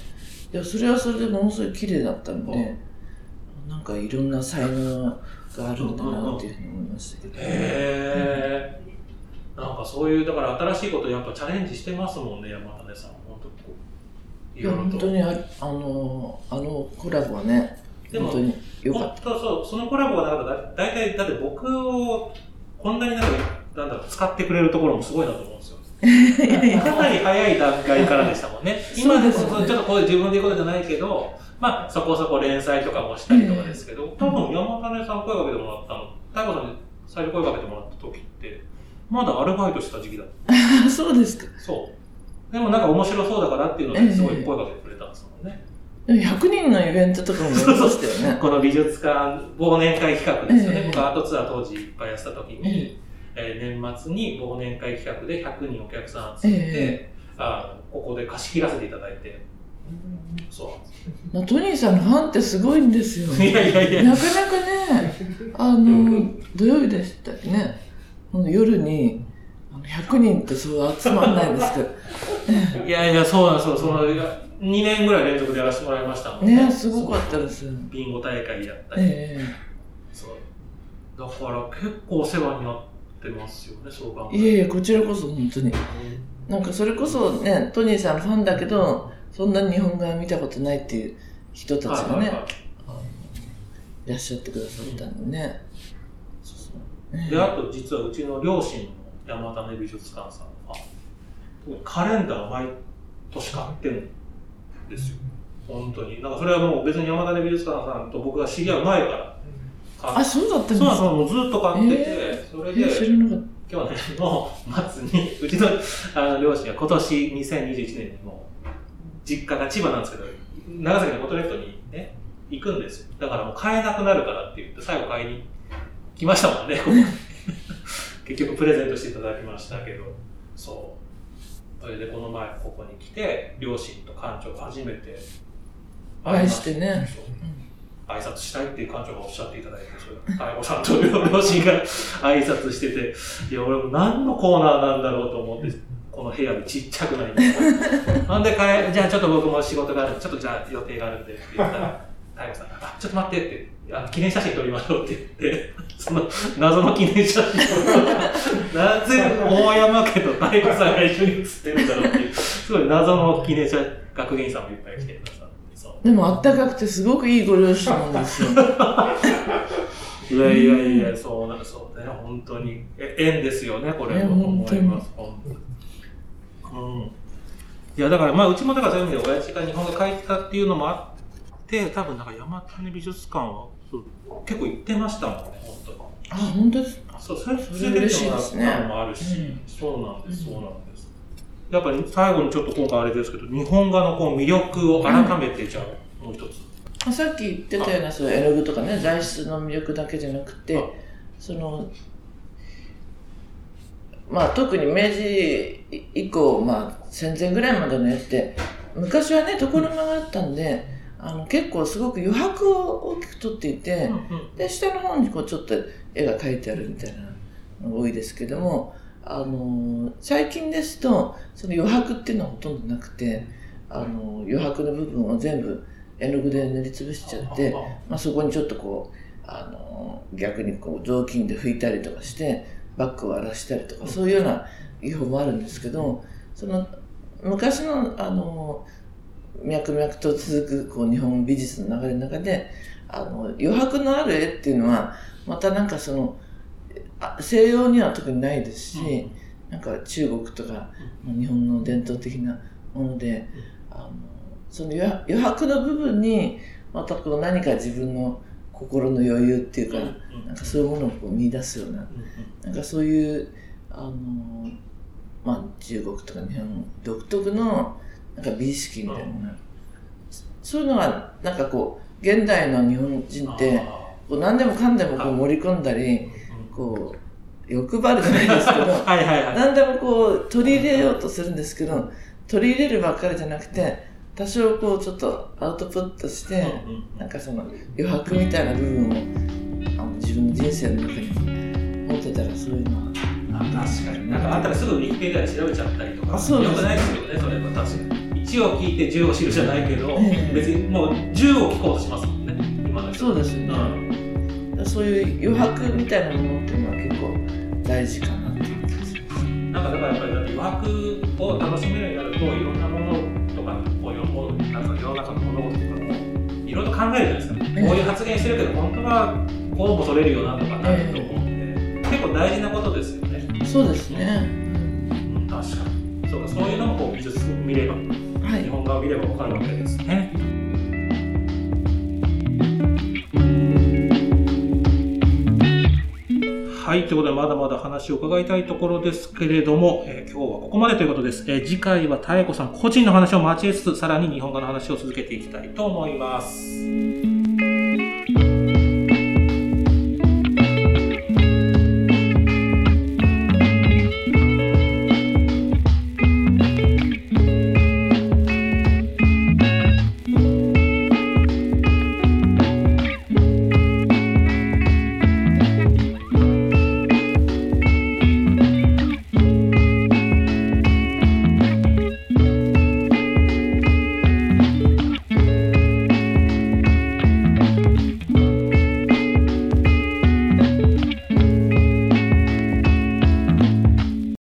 [0.53, 2.77] いやそれはそれでものすごい綺麗だったんで、
[3.69, 5.19] なんかいろんな才能
[5.57, 8.81] があるんだなっていうふうに思いましたけど、へえ、
[9.57, 13.11] うん、なんかそういうだから新しいことやっぱチャレンジしてますもんね山種さん。
[13.27, 13.75] 本当こ
[14.57, 14.59] う。
[14.59, 15.29] いや本当にあ
[15.61, 17.83] あのあのコラボはね
[18.13, 19.23] 本当によかった。
[19.23, 22.35] そうそのコラボがなかったら大体だって僕を
[22.79, 23.29] こんなになんか
[23.77, 25.79] なんだろう使ってくれるところもすごいなと思うんですよ。
[26.83, 28.81] かなり早い段階からでしたもんね。
[28.97, 31.33] 今でこそ、ちょっとこう自分で言うことじゃないけど、
[31.63, 38.65] まあ、そこそこ連載とかもしたりとかですけど、多分山種さん声かけてもらったの、太鼓さんに最初声かけてもらった時って、
[39.09, 40.55] まだアルバイトした時期だった。
[40.91, 41.47] そうですか。
[41.61, 41.89] そ
[42.51, 42.53] う。
[42.53, 45.65] でもなんか面白そうだからっていうのですごい声かけてくれたんですもんね。
[46.09, 48.39] 100人のイベントとかもやりましたよね。
[48.43, 50.83] この美術館忘年会企画ですよね。
[50.87, 52.99] 僕はアートツアー当時いっぱいやってた時に、
[53.37, 59.52] えー、年末に忘年会企画で100人お客さん集めて、えー、あここで貸し切らせていただいて。
[60.51, 60.79] そ
[61.33, 63.33] うなんトニーさんのファンってすごいんですよ。
[63.35, 64.03] いやいやいや。
[64.05, 65.15] なかなかね、
[65.55, 67.81] あの、土曜日でしたっけね、
[68.51, 69.25] 夜に、
[69.73, 72.87] あの100人ってそう集まんないんですけど。
[72.87, 73.77] いやいや、そうなんですよ。
[73.77, 76.67] その、2年ぐらい連続でやらせてもらいましたもんね。
[76.67, 77.67] ねすごかったです。
[77.91, 79.03] ビンゴ大会やったり。
[79.03, 79.45] ええ
[80.13, 80.31] そう。
[81.19, 82.81] だから結構お世話になっ
[83.23, 85.73] てますよね、そう考えいえいえ、こちらこそ本当に。
[86.49, 91.17] なんかそれこそね、トニーさんのファンだけど、そんなに日本画見たことないっていう
[91.53, 92.47] 人たちがね、はい
[94.05, 95.65] らっしゃってくださったんでね。
[97.31, 98.91] で、あと実はうちの両親の
[99.27, 100.77] 山種美術館さんは、
[101.85, 102.67] カレンダー毎
[103.31, 104.11] 年買ってる
[104.89, 105.17] んですよ。
[105.69, 106.21] 本当に。
[106.21, 109.39] なんかそれはもう別に山種美術館さんと僕が知り合う前から
[110.03, 111.17] あ、そうだったんですそうなんですかよ。
[111.17, 114.51] もうずっと買ってて、えそれで、え知らなかっ去年の
[114.91, 115.69] 末に、うちの
[116.15, 118.52] あの両親が今年2021年にもう、
[119.25, 120.25] 実家が千葉なんですけど、
[120.69, 122.17] 長崎の五島列島にね、
[122.51, 123.15] 行くんですよ。
[123.19, 125.45] だからもう買えなくなるからって言って、最後買いに
[126.15, 126.97] 来ましたもんね、こ こ
[128.25, 130.05] 結局プレゼントしていただきましたけど、
[130.57, 131.83] そう。
[131.83, 135.19] それでこの前ここに来て、両親と館長が初めて
[136.25, 137.09] お会いしてね
[138.07, 143.15] 挨拶したいっていう館長がおっしゃっていただいて、それ太鼓さんと両親が挨拶してて、
[143.51, 145.77] いや、俺も何のコーナーなんだろうと思って、
[146.13, 147.43] この部屋にちっちゃくないんで。
[148.29, 152.05] なんで帰、じゃあちょっと僕も仕事があるちょっとじゃあ予定があるんでって言ったら、
[152.35, 158.05] 太鼓さんが、あ、ちょっと待ってって、あ記念写真撮りましょうって言って、その謎の記念写真を、
[158.75, 163.79] なぜ大山家と太鼓さんが一緒に写ってるんだろうっていう、すごい謎の記念写
[164.15, 165.93] 学芸員さんもいっぱい来てくださって、そう。
[166.03, 166.09] た。
[166.09, 168.49] でもあったかくてすごくいいご両親なんですよ。
[170.31, 172.85] いやいやいや、そうなんそうね、本当に。
[172.99, 175.72] え縁ですよね、これねも思います、本当に。
[176.73, 177.11] うん。
[177.97, 184.05] いや、だから、まあ、うちもだからそういう意味で、親父が日本語書いてたっていうのもあって、多分、なんか山種美術館は、そう
[184.47, 185.99] 結構行ってましたもんね、本当に。
[186.31, 187.21] あ、本当ですか？
[187.21, 191.09] そう、それ、それ嬉しいでのもあるし、うんそうなんです、うんそうなんです。
[191.71, 196.61] やっぱり最後にちょっと今回あれですけど、日本画のこう魅力を改めて、じゃあ、もう一つ。
[197.05, 200.83] まあさっき言ってたようなそういう絵の具とかね材質の魅力だけじゃなくてあ
[201.41, 201.91] その
[204.33, 208.57] まあ特に明治以降、まあ、戦前ぐらいまでの絵って
[208.97, 215.75] 昔はね床の間があったんであの結構すごく余白を大きく取っていて、うんで下の方にこうちょっと
[216.15, 217.21] 絵が描いてあるみたいな
[217.83, 223.47] のが多いですけどもあの最近ですとその余白っていうのはほとんどなくて
[223.89, 225.87] あの余白の部分を全部
[226.19, 227.75] 絵の具で塗りつぶしちゃって、
[228.09, 229.17] まあ、そこにちょっとこう
[229.47, 234.67] あの逆にこう雑巾で拭いたりとかしてバッグを荒らしたりとかそういうような
[235.03, 236.25] 技法もあるんですけど
[236.55, 236.87] その
[237.43, 238.87] 昔のあの
[239.63, 242.71] 脈々と続くこう日本美術の流れの中で
[243.09, 245.15] あの余白のある絵っていうのは
[245.47, 246.37] またなんかその
[247.21, 249.31] あ西洋には特にないですし、
[249.71, 250.91] なんか中国とか
[251.23, 252.59] まあ日本の伝統的な
[252.95, 253.49] もので、
[253.91, 254.11] あの
[254.71, 256.59] その余余白の部分に
[256.93, 258.41] またこう何か自分の
[258.73, 259.99] 心の余裕っていうか、
[260.47, 262.07] なんかそういうものをこう見出すような
[262.65, 263.49] なんかそういう
[263.91, 264.13] あの、
[265.45, 268.01] まあ、中国とか日本独特の
[268.35, 269.55] なんか美意識みたいな
[270.63, 273.83] そういうのがなんかこう現代の日本人って
[274.29, 276.31] こう何でもかんでもこう盛り込んだり
[276.75, 278.87] こう欲張るじゃないですけど。
[279.55, 282.11] 何でもこう取り入れようとするんですけど
[282.49, 286.67] 取り入れるばっかりじゃなくて多少こうちょっとアウトプットして、
[287.19, 287.65] なんかその
[287.99, 289.13] 余白みたいな部分を
[290.01, 291.29] あの自分の人生の中に
[292.09, 293.13] 持ってたらそういうのは
[293.61, 294.31] あ確かに。
[294.31, 298.47] なんかあんたらすぐウィキペディアで調べちゃったりとか、あそうですよくないですよね、それは確かに。
[298.47, 300.55] 1を聞いて10を知るじゃないけど、ええ。
[300.55, 302.55] 別にもう10を聞こうとしますもんね、
[302.89, 303.27] 今の人。
[303.27, 304.13] そうですね、うん
[304.85, 309.45] そういう余白みたいなものっていうのは結構大事かなっていう気がします。
[309.45, 312.82] なんかだからやっぱり余白を楽しめるようになると、いろんな
[317.11, 317.55] 考えるじゃないですか。
[317.55, 319.47] こうええいう発言してるけど、本当は
[319.77, 323.49] こうも取れるよなとかなると思うんで、結構大事なことですよね。
[323.65, 324.49] そうですね
[325.35, 326.31] うん、確かに。
[326.31, 330.33] そうか、そういうのもこう美術見れば、はい日本画を見ればわかるわけですね。
[336.93, 341.43] はい、ということで、まだまだ話を伺いたいところですけれども、えー今日はここまでということです。
[341.51, 347.32] えー次回は妙子さん個人の話を交えつつ、さらに日本語の話を続けていきたいと思います。